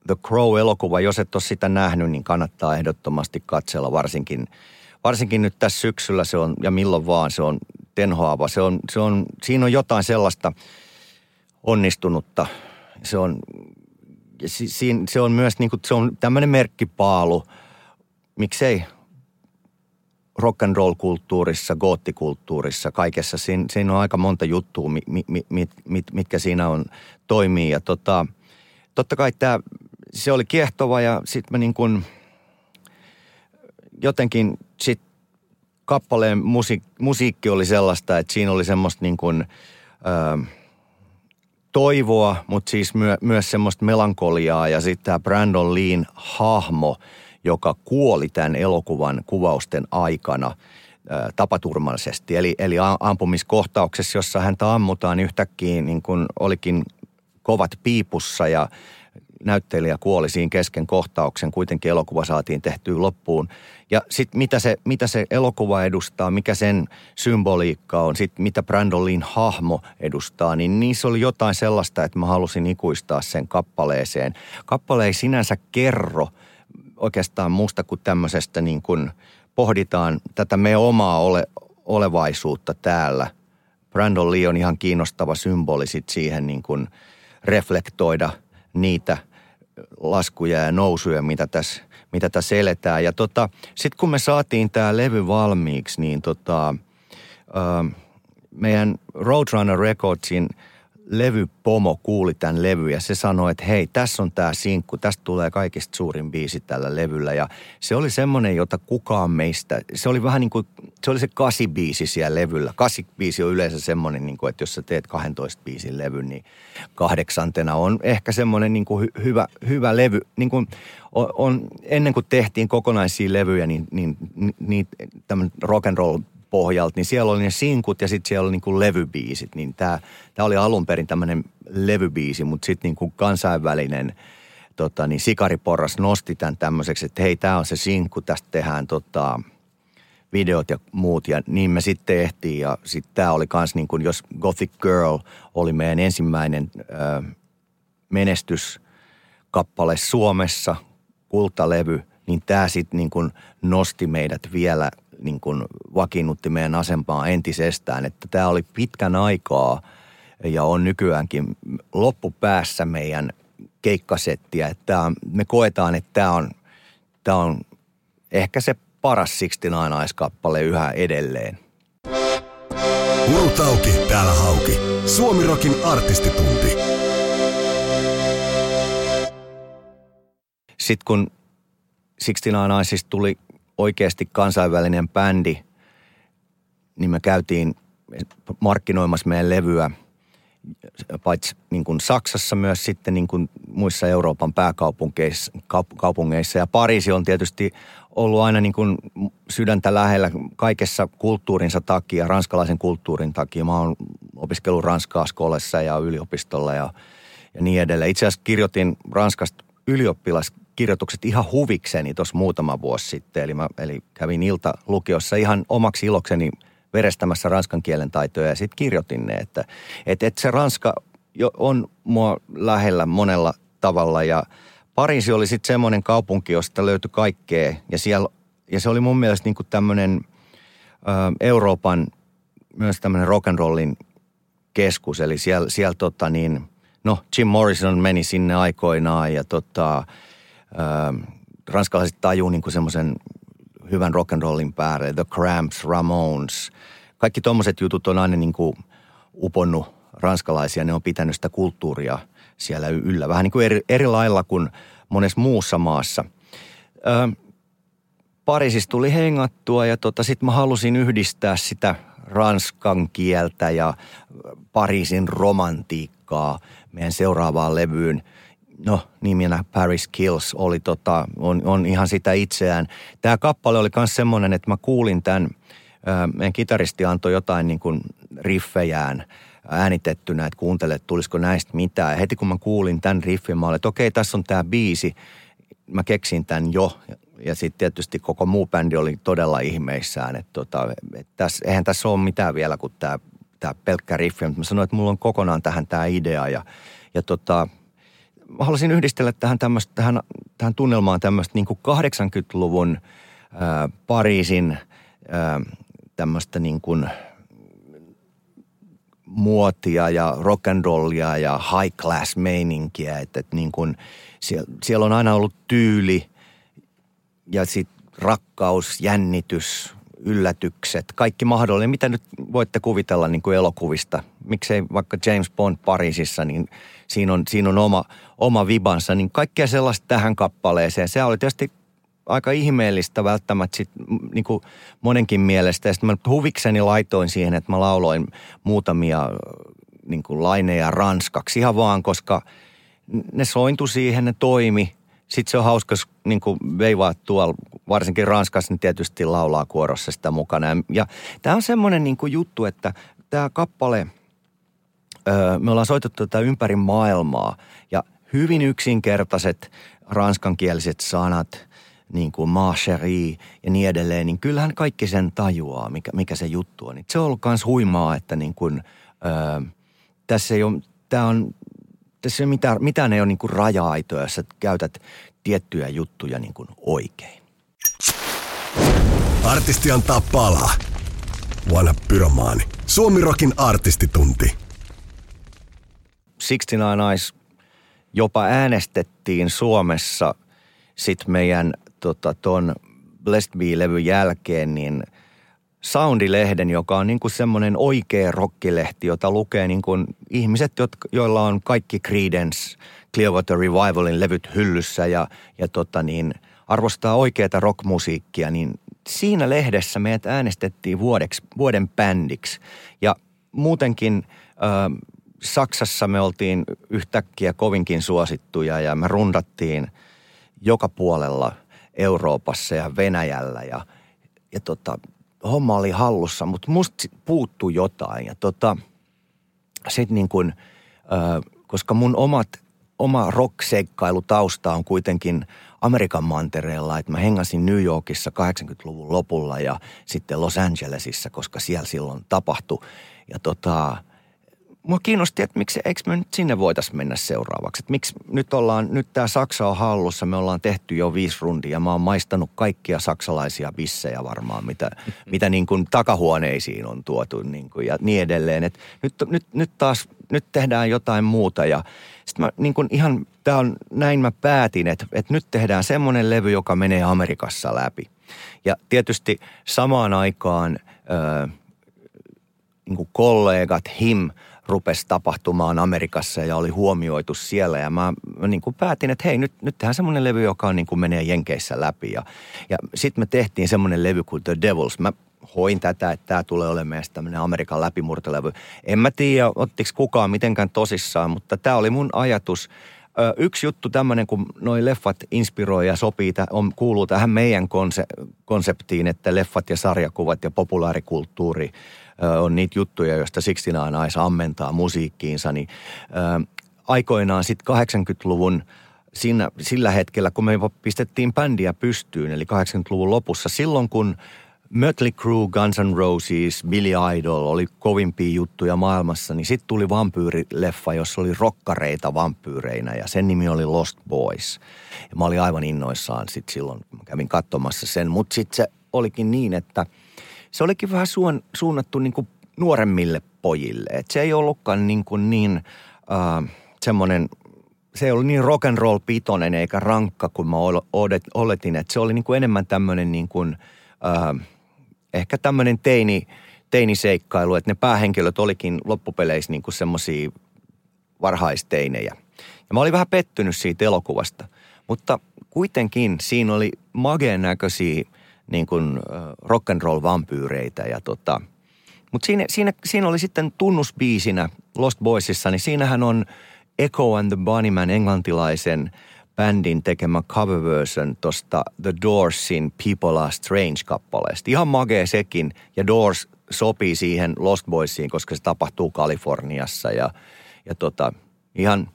[0.08, 1.00] The Crow-elokuva.
[1.00, 4.48] Jos et ole sitä nähnyt, niin kannattaa ehdottomasti katsella varsinkin,
[5.04, 7.58] varsinkin nyt tässä syksyllä se on, ja milloin vaan se on
[7.96, 8.48] tenhoava.
[8.48, 10.52] Se on, se on, siinä on jotain sellaista
[11.64, 12.46] onnistunutta.
[13.04, 13.40] Se on,
[15.08, 17.44] se on myös niin kuin, se on tämmöinen merkkipaalu,
[18.36, 18.84] miksei
[20.38, 23.38] rock and roll kulttuurissa, goottikulttuurissa, kaikessa.
[23.38, 26.86] Siinä, siinä on aika monta juttua, mi, mi, mi, mit, mitkä siinä on
[27.28, 27.70] toimii.
[27.70, 28.26] Ja tota,
[28.96, 29.60] totta kai tämä,
[30.14, 32.06] se oli kiehtova ja sitten mä niin kuin
[34.02, 35.02] jotenkin sit
[35.86, 39.46] kappaleen musiik, musiikki oli sellaista, että siinä oli semmoista niin kuin,
[40.06, 40.46] ö,
[41.72, 46.98] toivoa, mutta siis myö, myös semmoista melankoliaa ja sitten tämä Brandon Leen hahmo–
[47.44, 50.56] joka kuoli tämän elokuvan kuvausten aikana
[51.36, 52.36] tapaturmallisesti.
[52.36, 56.84] Eli, eli ampumiskohtauksessa, jossa häntä ammutaan yhtäkkiä niin kuin olikin
[57.44, 58.70] kovat piipussa ja
[59.44, 61.52] näyttelijä kuoli siinä kesken kohtauksen.
[61.52, 63.48] Kuitenkin elokuva saatiin tehtyä loppuun.
[63.92, 69.24] Ja sitten mitä se, mitä se elokuva edustaa, mikä sen symboliikka on, sitten mitä Brandolin
[69.24, 74.34] hahmo edustaa, niin niissä oli jotain sellaista, että mä halusin ikuistaa sen kappaleeseen.
[74.66, 76.28] Kappale ei sinänsä kerro–
[77.02, 79.12] oikeastaan muusta kuin tämmöisestä niin kuin
[79.56, 81.48] pohditaan tätä me omaa ole,
[81.86, 83.28] olevaisuutta täällä.
[83.90, 86.88] Brandon Lee on ihan kiinnostava symboli sit siihen niin kuin
[87.44, 88.30] reflektoida
[88.74, 89.18] niitä
[90.00, 93.04] laskuja ja nousuja, mitä tässä, mitä tässä eletään.
[93.04, 96.76] Ja tota, sitten kun me saatiin tämä levy valmiiksi, niin tota,
[97.50, 97.92] ö,
[98.52, 100.50] meidän Roadrunner Recordsin–
[101.12, 105.52] levypomo kuuli tämän levy ja se sanoi, että hei, tässä on tämä sinkku, tästä tulee
[105.52, 107.34] kaikista suurin biisi tällä levyllä.
[107.34, 107.50] Ja
[107.80, 110.68] se oli semmoinen, jota kukaan meistä, se oli vähän niin kuin,
[111.04, 112.74] se oli se kasibiisi siellä levyllä.
[112.76, 116.44] Kasibiisi on yleensä semmoinen, niin kuin, että jos sä teet 12 biisin levyn, niin
[116.96, 120.20] kahdeksantena on ehkä semmoinen niin kuin hyvä, hyvä levy.
[120.38, 120.68] Niin kuin
[121.12, 124.18] on, on, ennen kuin tehtiin kokonaisia levyjä, niin, niin,
[124.60, 124.88] niin
[125.28, 126.20] tämmöinen rock and roll
[126.52, 129.56] pohjalta, niin siellä oli ne sinkut ja sitten siellä oli niin kuin levybiisit.
[129.56, 130.00] Niin tämä,
[130.34, 134.16] tämä oli alun perin tämmöinen levybiisi, mutta sitten niin kuin kansainvälinen
[134.76, 139.40] tota, niin Sikariporras nosti tämän tämmöiseksi, että hei, tämä on se sinkku, tästä tehdään tota,
[140.34, 141.28] videot ja muut.
[141.28, 145.18] Ja niin me sitten tehtiin ja sitten tämä oli kans niin kuin, jos Gothic Girl
[145.56, 146.84] oli meidän ensimmäinen ö,
[148.10, 150.76] menestyskappale Suomessa,
[151.30, 153.32] kultalevy, niin tämä sitten niin kuin
[153.62, 154.92] nosti meidät vielä
[155.22, 155.64] niin kuin
[155.96, 158.06] vakiinnutti meidän asempaa entisestään.
[158.06, 159.82] Että tämä oli pitkän aikaa
[160.44, 161.58] ja on nykyäänkin
[161.94, 163.30] loppupäässä meidän
[163.82, 164.68] keikkasettiä.
[164.68, 166.52] Että me koetaan, että tämä on,
[167.24, 167.62] tämä on
[168.32, 171.60] ehkä se paras 69 Eyes-kappale yhä edelleen.
[173.36, 174.80] Urutauki, täällä hauki.
[175.06, 176.76] Suomirokin artistitunti.
[180.80, 181.28] Sitten kun
[182.26, 183.38] 69 Eyesista tuli
[183.82, 185.64] oikeasti kansainvälinen bändi,
[186.96, 187.76] niin me käytiin
[188.60, 189.92] markkinoimassa meidän levyä
[191.24, 195.52] paitsi niin kuin Saksassa myös sitten niin kuin muissa Euroopan pääkaupungeissa
[195.98, 196.58] kaupungeissa.
[196.58, 197.72] Ja Pariisi on tietysti
[198.16, 198.98] ollut aina niin kuin
[199.50, 203.66] sydäntä lähellä kaikessa kulttuurinsa takia, ranskalaisen kulttuurin takia.
[203.66, 203.96] Mä oon
[204.36, 206.94] opiskellut Ranskaa skolessa ja yliopistolla ja,
[207.54, 208.12] ja niin edelleen.
[208.12, 213.44] Itse asiassa kirjoitin Ranskasta ylioppilas kirjoitukset ihan huvikseni tuossa muutama vuosi sitten.
[213.44, 216.50] Eli, mä, eli kävin ilta lukiossa ihan omaksi ilokseni
[216.94, 219.66] verestämässä ranskan kielen taitoja ja sitten kirjoitin ne, että
[220.06, 220.94] et, et se ranska
[221.36, 224.24] jo on mua lähellä monella tavalla.
[224.24, 224.44] Ja
[224.96, 227.74] Pariisi oli sitten semmoinen kaupunki, josta löytyi kaikkea.
[227.92, 228.30] Ja, siellä,
[228.72, 230.22] ja se oli mun mielestä niinku tämmöinen
[231.40, 232.08] Euroopan
[232.78, 234.08] myös tämmöinen rock'n'rollin
[234.74, 236.70] keskus, eli siellä, siellä tota niin,
[237.04, 240.04] no Jim Morrison meni sinne aikoinaan ja tota,
[241.70, 243.16] ranskalaiset tajuu niin kuin semmoisen
[243.92, 245.14] hyvän rock'n'rollin päälle.
[245.14, 246.72] The Cramps, Ramones.
[247.18, 248.74] Kaikki tommoset jutut on aina niin kuin
[249.36, 250.84] uponnut ranskalaisia.
[250.84, 252.20] Ne on pitänyt sitä kulttuuria
[252.58, 253.30] siellä yllä.
[253.30, 254.70] Vähän niin kuin eri, eri lailla kuin
[255.10, 256.26] monessa muussa maassa.
[256.98, 257.36] Ö,
[258.46, 263.94] Pariisissa tuli hengattua ja tota, sitten mä halusin yhdistää sitä ranskan kieltä ja
[264.74, 266.60] Pariisin romantiikkaa
[266.92, 268.24] meidän seuraavaan levyyn–
[268.86, 272.88] no nimenä Paris Kills oli tota, on, on ihan sitä itseään.
[273.22, 275.48] Tämä kappale oli myös semmoinen, että mä kuulin tämän,
[276.34, 278.02] meidän kitaristi antoi jotain niin kuin
[278.42, 279.24] riffejään
[279.70, 282.12] äänitettynä, että kuuntele, että tulisiko näistä mitään.
[282.12, 285.16] Ja heti kun mä kuulin tämän riffin, mä olin, että okei, tässä on tämä biisi.
[285.88, 287.00] Mä keksin tämän jo
[287.46, 292.10] ja sitten tietysti koko muu bändi oli todella ihmeissään, että tota, et tässä, eihän tässä
[292.10, 293.20] ole mitään vielä kuin tämä,
[293.60, 296.66] tämä pelkkä riffi, mutta mä sanoin, että mulla on kokonaan tähän tämä idea ja,
[297.14, 297.68] ja tota,
[298.58, 300.20] mä haluaisin yhdistellä tähän, tämmöstä, tähän,
[300.58, 302.98] tähän tunnelmaan tämmöistä niin 80-luvun
[303.54, 304.78] ää, Pariisin
[305.30, 305.62] ää,
[306.16, 307.10] tämmöistä niin kuin
[309.26, 313.98] muotia ja rock and rollia ja high class meininkiä, että, että niin kuin
[314.40, 316.30] siellä, siellä on aina ollut tyyli
[317.48, 322.24] ja sitten rakkaus, jännitys, yllätykset, kaikki mahdollinen, mitä nyt
[322.54, 324.24] voitte kuvitella niin kuin elokuvista.
[324.46, 326.68] Miksei vaikka James Bond Pariisissa, niin
[327.08, 328.04] siinä on, siinä on oma,
[328.38, 331.10] oma vibansa, niin kaikkea sellaista tähän kappaleeseen.
[331.10, 331.72] Se oli tietysti
[332.26, 333.90] aika ihmeellistä välttämättä sit,
[334.34, 334.62] niin kuin
[335.02, 335.90] monenkin mielestä.
[335.90, 338.28] Ja sitten mä huvikseni laitoin siihen, että mä lauloin
[338.64, 339.30] muutamia
[340.06, 342.42] niin kuin laineja ranskaksi ihan vaan, koska
[343.34, 344.96] ne sointu siihen, ne toimi.
[345.28, 347.54] Sitten se on hauska niin kuin veivaa tuolla,
[347.90, 350.68] varsinkin Ranskassa, niin tietysti laulaa kuorossa sitä mukana.
[350.92, 351.08] Ja
[351.42, 352.94] tämä on semmoinen niin kuin juttu, että
[353.30, 354.08] tämä kappale,
[355.60, 357.58] me ollaan soitettu tätä ympäri maailmaa
[357.92, 358.04] ja
[358.34, 359.72] hyvin yksinkertaiset
[360.10, 361.48] ranskankieliset sanat–
[362.14, 366.46] niin kuin ma chérie ja niin edelleen, niin kyllähän kaikki sen tajuaa, mikä, mikä se
[366.46, 367.04] juttu on.
[367.10, 368.84] Se on ollut myös huimaa, että niin kuin,
[369.26, 369.62] öö,
[370.28, 371.56] tässä ei ole, tämä on,
[372.22, 374.98] tässä ei ole mitään, mitään ei ole niin kuin raja-aitoja, jos käytät
[375.44, 377.42] tiettyjä juttuja niin kuin oikein.
[379.44, 380.72] Artisti antaa palaa.
[381.74, 382.64] Vanha pyromaani.
[382.86, 384.58] Suomirokin artistitunti.
[386.52, 387.34] 69 Eyes
[388.14, 390.36] jopa äänestettiin Suomessa
[390.96, 392.76] sitten meidän tota, ton
[393.24, 395.04] Blessed Be-levyn jälkeen, niin
[395.82, 401.42] Soundilehden, joka on niin kuin semmoinen oikea rockilehti, jota lukee niin kuin ihmiset, jotka, joilla
[401.42, 402.78] on kaikki Creedence,
[403.16, 405.28] Clearwater Revivalin levyt hyllyssä ja,
[405.58, 406.34] ja tota niin,
[406.68, 408.80] arvostaa oikeaa rockmusiikkia, niin
[409.10, 412.60] siinä lehdessä meidät äänestettiin vuodeksi, vuoden bändiksi.
[413.02, 413.16] Ja
[413.52, 415.11] muutenkin äh,
[415.44, 419.88] Saksassa me oltiin yhtäkkiä kovinkin suosittuja ja me rundattiin
[420.62, 421.52] joka puolella
[421.94, 423.86] Euroopassa ja Venäjällä ja,
[424.52, 425.00] ja tota,
[425.44, 428.78] homma oli hallussa, mutta musta puuttui jotain ja tota,
[429.88, 430.54] sitten niin kuin,
[431.14, 432.48] äh, koska mun omat,
[433.00, 435.46] oma rock-seikkailutausta on kuitenkin
[435.82, 441.86] Amerikan mantereella, että mä hengasin New Yorkissa 80-luvun lopulla ja sitten Los Angelesissa, koska siellä
[441.86, 442.80] silloin tapahtui.
[443.34, 443.98] Ja tota,
[444.84, 447.82] mua kiinnosti, että miksi, eikö me nyt sinne voitaisiin mennä seuraavaksi.
[447.82, 451.80] Että miksi nyt ollaan, nyt tämä Saksa on hallussa, me ollaan tehty jo viisi rundia.
[451.80, 454.90] Mä oon maistanut kaikkia saksalaisia bissejä varmaan, mitä,
[455.32, 458.64] mitä niin kuin takahuoneisiin on tuotu niin kuin ja niin edelleen.
[458.64, 461.84] Et nyt, nyt, nyt taas, nyt tehdään jotain muuta ja
[462.26, 466.30] sitten mä niin kuin ihan, tää on, näin mä päätin, että, että nyt tehdään semmoinen
[466.30, 468.10] levy, joka menee Amerikassa läpi.
[468.66, 470.80] Ja tietysti samaan aikaan...
[471.12, 471.48] Öö,
[472.92, 474.30] niin kuin kollegat, him,
[474.68, 477.80] rupesi tapahtumaan Amerikassa ja oli huomioitu siellä.
[477.80, 480.86] Ja mä, mä niin kuin päätin, että hei, nyt, nyt tehdään semmoinen levy, joka niin
[480.86, 482.12] kuin menee Jenkeissä läpi.
[482.12, 482.24] Ja,
[482.70, 485.00] ja sitten me tehtiin semmoinen levy kuin The Devils.
[485.00, 485.14] Mä
[485.56, 488.52] hoin tätä, että tämä tulee olemaan tämmöinen Amerikan läpimurtolevy.
[488.84, 492.70] En mä tiedä, ottiko kukaan mitenkään tosissaan, mutta tämä oli mun ajatus.
[493.20, 498.26] Ö, yksi juttu tämmöinen, kun noi leffat inspiroi ja sopii, on, kuuluu tähän meidän konse-
[498.46, 501.72] konseptiin, että leffat ja sarjakuvat ja populaarikulttuuri–
[502.42, 505.68] on niitä juttuja, joista Sixtinaan Eyes ammentaa musiikkiinsa, niin
[506.88, 508.64] aikoinaan sitten 80-luvun
[509.14, 514.16] siinä, sillä hetkellä, kun me pistettiin bändiä pystyyn, eli 80-luvun lopussa, silloin kun
[514.70, 520.94] Mötley Crue, Guns N' Roses, Billy Idol oli kovimpia juttuja maailmassa, niin sitten tuli vampyyrileffa,
[520.94, 524.60] jossa oli rokkareita vampyyreinä ja sen nimi oli Lost Boys.
[525.10, 528.68] Ja mä olin aivan innoissaan sitten silloin, kun mä kävin katsomassa sen, mutta sitten se
[528.94, 529.86] olikin niin, että–
[530.52, 532.28] se olikin vähän suun, suunnattu niin kuin
[532.60, 533.90] nuoremmille pojille.
[533.94, 535.62] Et se ei ollutkaan niin, kuin niin
[536.12, 537.30] äh, semmoinen,
[537.96, 540.58] se ei ollut niin rock and roll pitoinen eikä rankka kuin mä
[541.34, 541.76] oletin.
[541.76, 543.58] Että se oli niin kuin enemmän tämmöinen niin kuin,
[544.06, 544.48] äh,
[545.14, 546.28] ehkä tämmöinen teini,
[546.70, 550.30] teiniseikkailu, että ne päähenkilöt olikin loppupeleissä niin kuin semmoisia
[551.22, 552.16] varhaisteinejä.
[552.38, 554.48] Ja mä olin vähän pettynyt siitä elokuvasta,
[554.88, 558.04] mutta kuitenkin siinä oli mageen näköisiä–
[558.52, 559.00] niin kuin
[559.42, 561.42] rock and roll vampyyreitä ja tota,
[562.12, 566.26] mutta siinä, siinä, siinä, oli sitten tunnusbiisinä Lost Boysissa, niin siinähän on
[566.80, 568.92] Echo and the Bunnymen englantilaisen
[569.36, 574.52] bändin tekemä cover version tosta The Doorsin People Are Strange-kappaleesta.
[574.52, 580.10] Ihan magee sekin, ja Doors sopii siihen Lost Boysiin, koska se tapahtuu Kaliforniassa, ja,
[580.66, 581.14] ja tota,
[581.56, 581.90] ihan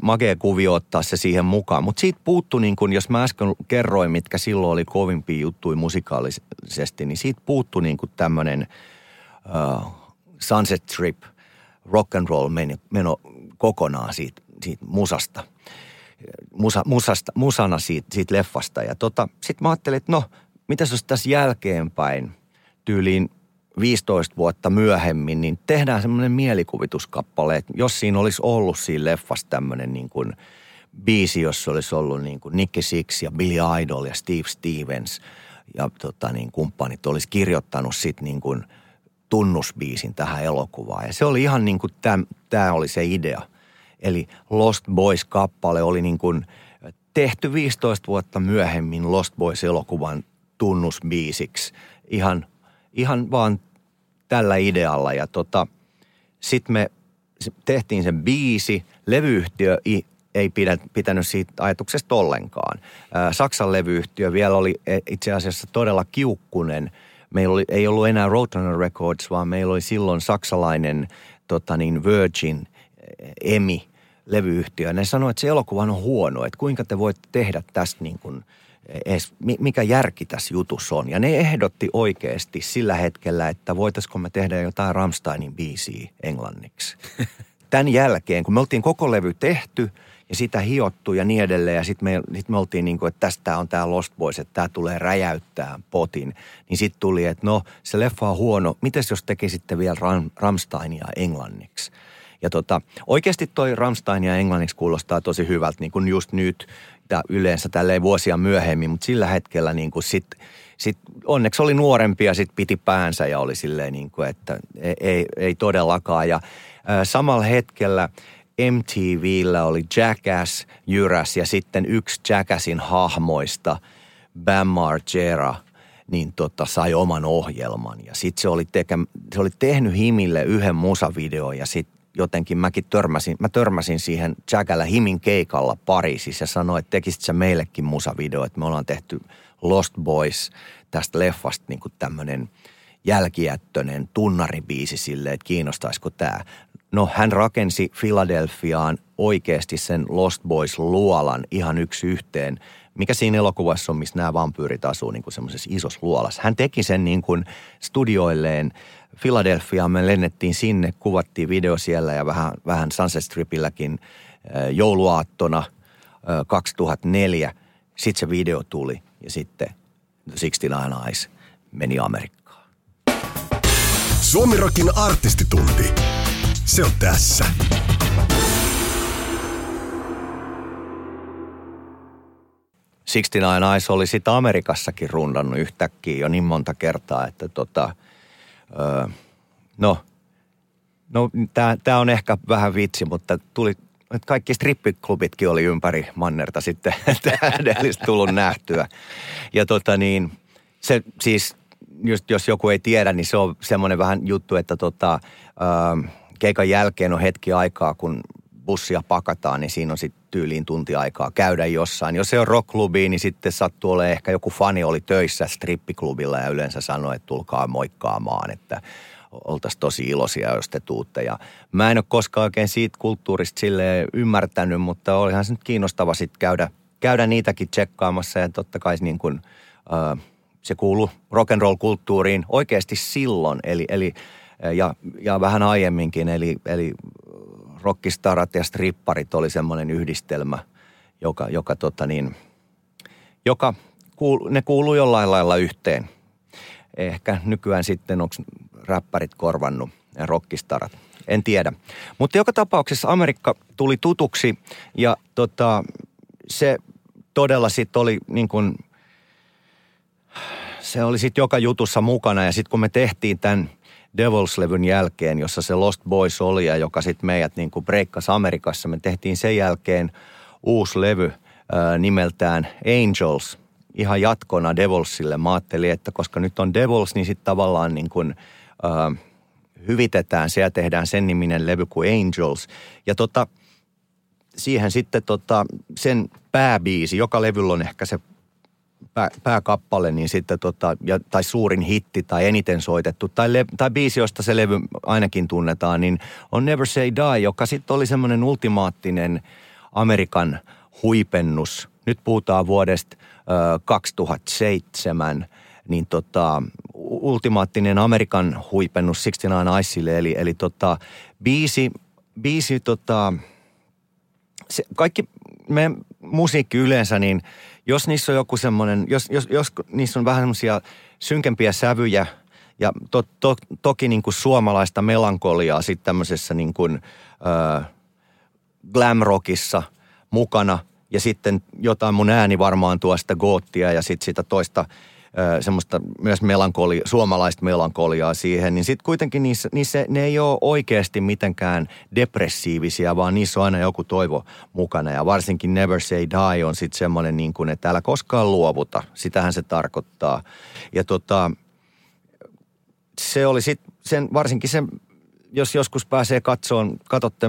[0.00, 1.84] magee, kuvio ottaa se siihen mukaan.
[1.84, 7.06] Mutta siitä puuttu, niin kun, jos mä äsken kerroin, mitkä silloin oli kovimpia juttuja musikaalisesti,
[7.06, 8.66] niin siitä puuttu niin tämmöinen
[9.46, 9.86] uh,
[10.38, 11.22] Sunset Trip,
[11.84, 13.16] rock and roll meno, meno
[13.58, 15.44] kokonaan siitä, siitä musasta.
[16.54, 18.82] Musa, musasta, musana siitä, siitä leffasta.
[18.82, 20.24] Ja tota, sitten mä ajattelin, että no,
[20.68, 22.32] mitä jos tässä jälkeenpäin
[22.84, 23.30] tyyliin
[23.80, 29.92] 15 vuotta myöhemmin, niin tehdään semmoinen mielikuvituskappale, että jos siinä olisi ollut siinä leffassa tämmöinen
[29.92, 30.32] niin kuin
[31.04, 35.20] biisi, jossa olisi ollut niin kuin Nicky Six ja Billy Idol ja Steve Stevens
[35.74, 38.64] ja tota niin, kumppanit olisi kirjoittanut sitten niin kuin
[39.28, 41.06] tunnusbiisin tähän elokuvaan.
[41.06, 41.92] Ja se oli ihan niin kuin
[42.50, 43.42] tämä oli se idea.
[44.00, 46.46] Eli Lost Boys-kappale oli niin kuin
[47.14, 50.24] tehty 15 vuotta myöhemmin Lost Boys-elokuvan
[50.58, 51.72] tunnusbiisiksi.
[52.08, 52.46] Ihan,
[52.92, 53.60] ihan vaan
[54.28, 55.12] tällä idealla.
[55.12, 55.66] Ja tota,
[56.40, 56.90] sitten me
[57.64, 58.84] tehtiin sen biisi.
[59.06, 59.78] Levyyhtiö
[60.34, 62.78] ei pidä, pitänyt siitä ajatuksesta ollenkaan.
[63.32, 66.90] Saksan levyyhtiö vielä oli e, itse asiassa todella kiukkunen.
[67.34, 71.08] Meillä oli, ei ollut enää Roadrunner Records, vaan meillä oli silloin saksalainen
[71.48, 72.66] tota niin, Virgin
[73.44, 73.88] Emi
[74.26, 74.92] levyyhtiö.
[74.92, 78.44] Ne sanoi, että se elokuva on huono, että kuinka te voitte tehdä tästä niin kuin–
[79.04, 81.10] edes, mikä järki tässä jutussa on.
[81.10, 86.96] Ja ne ehdotti oikeasti sillä hetkellä, että voitaisiko me tehdä jotain Ramsteinin biisiä englanniksi.
[87.70, 89.90] Tämän jälkeen, kun me oltiin koko levy tehty
[90.28, 93.20] ja sitä hiottu ja niin edelleen, ja sitten me, sit me oltiin niin kuin, että
[93.20, 96.34] tästä on tämä Lost Boys, että tämä tulee räjäyttää potin.
[96.68, 98.76] Niin sitten tuli, että no, se leffa on huono.
[98.80, 101.92] Mites jos tekisitte vielä Ram, Ramsteinia englanniksi?
[102.42, 106.66] Ja tota, oikeasti toi Ramstein ja englanniksi kuulostaa tosi hyvältä, niin kuin just nyt
[107.10, 110.26] ja yleensä tälleen vuosia myöhemmin, mutta sillä hetkellä niin kuin sit,
[110.76, 114.58] sit onneksi oli nuorempi ja sitten piti päänsä ja oli silleen niin kuin, että
[115.00, 116.28] ei, ei todellakaan.
[116.28, 116.40] Ja
[117.04, 118.08] samalla hetkellä
[118.70, 123.76] MTVllä oli Jackass, Jyräs ja sitten yksi Jackassin hahmoista,
[124.44, 125.54] Bam Margera,
[126.10, 128.04] niin tota, sai oman ohjelman.
[128.04, 128.64] Ja sitten se, oli
[129.34, 134.84] se oli tehnyt Himille yhden musavideon ja sitten jotenkin mäkin törmäsin, mä törmäsin siihen Jagalla
[134.84, 139.20] Himin keikalla Pariisissa ja sanoin, että tekisit sä meillekin musavideo, että me ollaan tehty
[139.62, 140.50] Lost Boys
[140.90, 142.50] tästä leffasta niin kuin tämmöinen
[143.04, 146.40] jälkijättöinen tunnaribiisi silleen, että kiinnostaisiko tämä.
[146.92, 152.58] No hän rakensi Filadelfiaan oikeasti sen Lost Boys luolan ihan yksi yhteen,
[152.94, 156.42] mikä siinä elokuvassa on, missä nämä vampyyrit asuu niin kuin semmoisessa isossa luolassa.
[156.44, 157.44] Hän teki sen niin kuin
[157.80, 158.72] studioilleen
[159.18, 163.98] Philadelphiaan me lennettiin sinne, kuvattiin video siellä ja vähän, vähän Sunset Stripilläkin
[164.72, 165.62] jouluaattona
[166.46, 167.54] 2004.
[167.96, 169.68] Sitten se video tuli ja sitten
[170.24, 171.30] The 69 Eyes
[171.72, 172.64] meni Amerikkaan.
[174.20, 175.94] Suomirokin artistitunti.
[176.64, 177.44] Se on tässä.
[183.04, 187.94] Sixty Nine Eyes oli sitä Amerikassakin rundannut yhtäkkiä jo niin monta kertaa, että tota–
[188.78, 189.06] Öö,
[189.78, 189.98] no,
[191.14, 191.30] no
[191.84, 196.94] tämä on ehkä vähän vitsi, mutta tuli, että kaikki strippiklubitkin oli ympäri mannerta sitten
[197.40, 198.88] täydellistä tullut nähtyä.
[199.52, 200.32] Ja tota niin,
[200.80, 201.56] se siis,
[202.04, 205.20] just jos joku ei tiedä, niin se on semmoinen vähän juttu, että tota,
[205.60, 208.20] öö, keikan jälkeen on hetki aikaa, kun
[208.70, 212.16] bussia pakataan, niin siinä on sitten tyyliin tunti aikaa käydä jossain.
[212.16, 216.48] Jos se on rockklubi, niin sitten sattuu olemaan ehkä joku fani oli töissä strippiklubilla ja
[216.48, 218.82] yleensä sanoi, että tulkaa moikkaamaan, että
[219.44, 221.22] oltaisiin tosi iloisia, jos te tuutte.
[221.22, 221.38] Ja
[221.72, 226.38] mä en ole koskaan oikein siitä kulttuurista sille ymmärtänyt, mutta olihan se nyt kiinnostava sitten
[226.38, 229.40] käydä, käydä niitäkin tsekkaamassa ja totta kai niin kuin,
[229.92, 230.24] äh,
[230.62, 234.14] se kuuluu rock and roll kulttuuriin oikeasti silloin, eli, eli
[234.74, 236.92] ja, ja vähän aiemminkin, eli, eli
[237.82, 240.58] rockistarat ja stripparit oli semmoinen yhdistelmä,
[241.20, 242.36] joka, joka, tota niin,
[243.46, 243.74] joka
[244.16, 246.08] kuulu, ne kuuluu jollain lailla yhteen.
[246.96, 248.34] Ehkä nykyään sitten onko
[248.86, 250.92] räppärit korvannut ja rockistarat.
[251.28, 251.72] En tiedä.
[252.18, 254.58] Mutta joka tapauksessa Amerikka tuli tutuksi
[254.96, 255.82] ja tota,
[256.48, 256.76] se
[257.34, 258.74] todella sitten oli niin kuin,
[260.80, 263.70] se oli sitten joka jutussa mukana ja sitten kun me tehtiin tämän–
[264.16, 268.88] Devils-levyn jälkeen, jossa se Lost Boys oli ja joka sitten meidät niin kuin breikkasi Amerikassa.
[268.88, 270.12] Me tehtiin sen jälkeen
[270.62, 271.32] uusi levy
[271.72, 272.68] ää, nimeltään
[273.04, 273.58] Angels,
[273.94, 275.36] ihan jatkona Devilsille.
[275.36, 278.34] Mä ajattelin, että koska nyt on Devils, niin sitten tavallaan niin kuin,
[278.82, 279.12] ää,
[279.88, 282.66] hyvitetään se ja tehdään sen niminen levy kuin Angels.
[283.06, 283.46] Ja tota,
[284.56, 285.64] siihen sitten tota,
[285.96, 288.18] sen pääbiisi, joka levyllä on ehkä se
[289.14, 293.90] pää, pääkappale, niin sitten tota, ja, tai suurin hitti tai eniten soitettu, tai, le, tai
[293.90, 296.18] biisi, josta se levy ainakin tunnetaan, niin
[296.52, 299.42] on Never Say Die, joka sitten oli semmoinen ultimaattinen
[299.92, 300.60] Amerikan
[301.02, 301.88] huipennus.
[302.06, 305.46] Nyt puhutaan vuodesta ö, 2007,
[305.88, 306.62] niin tota,
[306.94, 310.98] ultimaattinen Amerikan huipennus 69 Icelle, eli, eli tota,
[311.42, 311.90] biisi,
[312.40, 313.32] biisi tota,
[314.70, 315.28] se, kaikki
[315.68, 317.42] meidän musiikki yleensä, niin
[317.90, 320.80] jos niissä on joku semmoinen, jos, jos, jos niissä on vähän semmoisia
[321.18, 322.26] synkempiä sävyjä
[322.78, 327.02] ja to, to, toki niin kuin suomalaista melankoliaa sitten tämmöisessä niin kuin,
[327.46, 327.86] äh,
[328.92, 329.82] glam rockissa
[330.30, 330.78] mukana
[331.10, 334.84] ja sitten jotain mun ääni varmaan tuosta goottia ja sitten sitä toista–
[335.60, 341.20] semmoista myös melankoli, suomalaista melankoliaa siihen, niin sitten kuitenkin niissä, niissä, ne ei ole oikeasti
[341.20, 345.10] mitenkään depressiivisia, vaan niissä on aina joku toivo mukana.
[345.10, 349.02] Ja varsinkin Never Say Die on sitten semmoinen niin kuin, että älä koskaan luovuta.
[349.14, 350.42] Sitähän se tarkoittaa.
[350.92, 351.50] Ja tota,
[353.20, 354.88] se oli sitten, varsinkin sen,
[355.52, 357.46] jos joskus pääsee katsoon, katsotte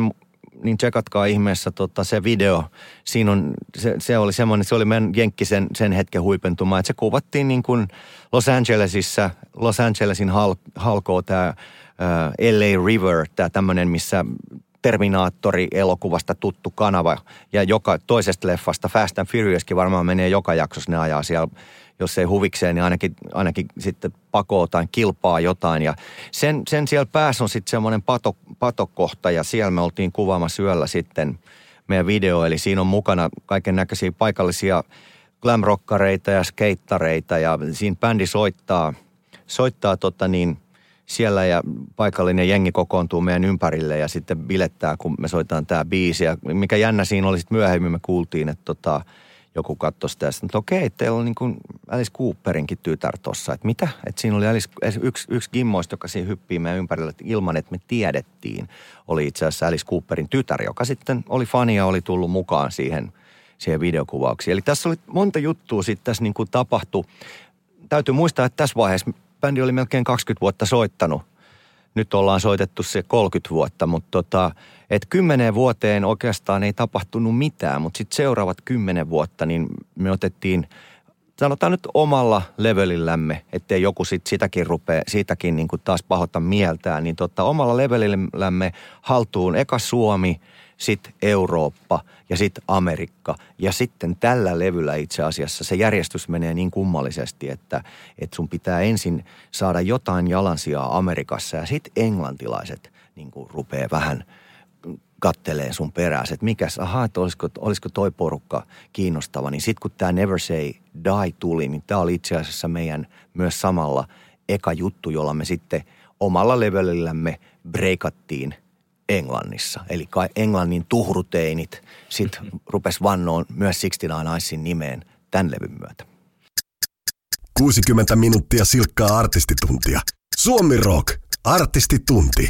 [0.64, 2.64] niin tsekatkaa ihmeessä tota, se video.
[3.04, 6.94] Siinä on, se, se oli semmoinen, se oli meidän Jenkki sen, hetken huipentuma, että se
[6.94, 7.88] kuvattiin niin kuin
[8.32, 11.54] Los Angelesissa, Los Angelesin hal, halkoo tämä
[12.40, 14.26] LA River, tämä tämmöinen, missä
[14.82, 17.18] Terminaattori-elokuvasta tuttu kanava
[17.54, 21.48] ja joka toisesta leffasta Fast and Furiouskin varmaan menee joka jaksossa, ne ajaa siellä
[22.02, 25.82] jos ei huvikseen, niin ainakin, ainakin sitten pakoo tai kilpaa jotain.
[25.82, 25.94] Ja
[26.32, 30.88] sen, sen siellä päässä on sitten semmoinen pato, patokohta ja siellä me oltiin kuvaamassa yöllä
[30.88, 31.40] sitten
[31.88, 32.46] meidän video.
[32.46, 34.84] Eli siinä on mukana kaiken näköisiä paikallisia
[35.42, 38.94] glamrockareita ja skeittareita ja siinä bändi soittaa,
[39.48, 40.58] soittaa tota niin,
[41.12, 41.62] siellä ja
[41.96, 46.24] paikallinen jengi kokoontuu meidän ympärille ja sitten bilettää, kun me soitetaan tämä biisi.
[46.24, 49.02] Ja mikä jännä siinä oli sitten myöhemmin, me kuultiin, että tota,
[49.56, 51.58] joku katsoi sitä ja sanoi, että okei, teillä on niin kuin
[51.88, 53.54] Alice Cooperinkin tytär tuossa.
[53.54, 53.88] Että mitä?
[54.08, 54.70] Että siinä oli Alice,
[55.02, 58.70] yksi, yksi gimmoista, joka siinä hyppii meidän ympärillä että ilman, että me tiedettiin,
[59.08, 63.14] oli itse asiassa Alice Cooperin tytär, joka sitten oli fani ja oli tullut mukaan siihen,
[63.58, 64.54] siihen videokuvauksiin.
[64.54, 67.04] Eli tässä oli monta juttua sitten tässä niin kuin tapahtui.
[67.90, 71.22] Täytyy muistaa, että tässä vaiheessa bändi oli melkein 20 vuotta soittanut.
[71.96, 74.52] Nyt ollaan soitettu se 30 vuotta, mutta tota,
[74.90, 80.68] että kymmeneen vuoteen oikeastaan ei tapahtunut mitään, mutta sitten seuraavat kymmenen vuotta, niin me otettiin
[81.42, 87.04] sanotaan nyt omalla levelillämme, ettei joku sit sitäkin rupea, siitäkin niin kuin taas pahoita mieltään,
[87.04, 90.42] niin tota, omalla levelillämme haltuun eka Suomi,
[90.82, 93.36] sitten Eurooppa ja sitten Amerikka.
[93.58, 97.84] Ja sitten tällä levyllä itse asiassa se järjestys menee niin kummallisesti, että,
[98.20, 104.24] että sun pitää ensin saada jotain jalansijaa Amerikassa ja sitten englantilaiset niin kuin rupeaa vähän–
[105.22, 109.52] kattelee sun perässä, että mikäs, ahaa, että olisiko, olisiko toi porukka kiinnostava.
[109.52, 113.62] Niin sitten kun tämä Never Say Die tuli, niin tämä oli itse asiassa meidän myös
[113.62, 114.08] samalla
[114.50, 115.84] eka juttu, jolla me sitten
[116.20, 117.40] omalla levelillämme
[117.72, 118.56] breikattiin
[119.18, 119.86] Englannissa.
[119.90, 126.06] Eli Englannin tuhruteinit sitten rupes vannoon myös 69 Icein nimeen tämän levyn myötä.
[127.58, 130.02] 60 minuuttia silkkaa artistituntia.
[130.38, 132.48] Suomi Rock, artistitunti.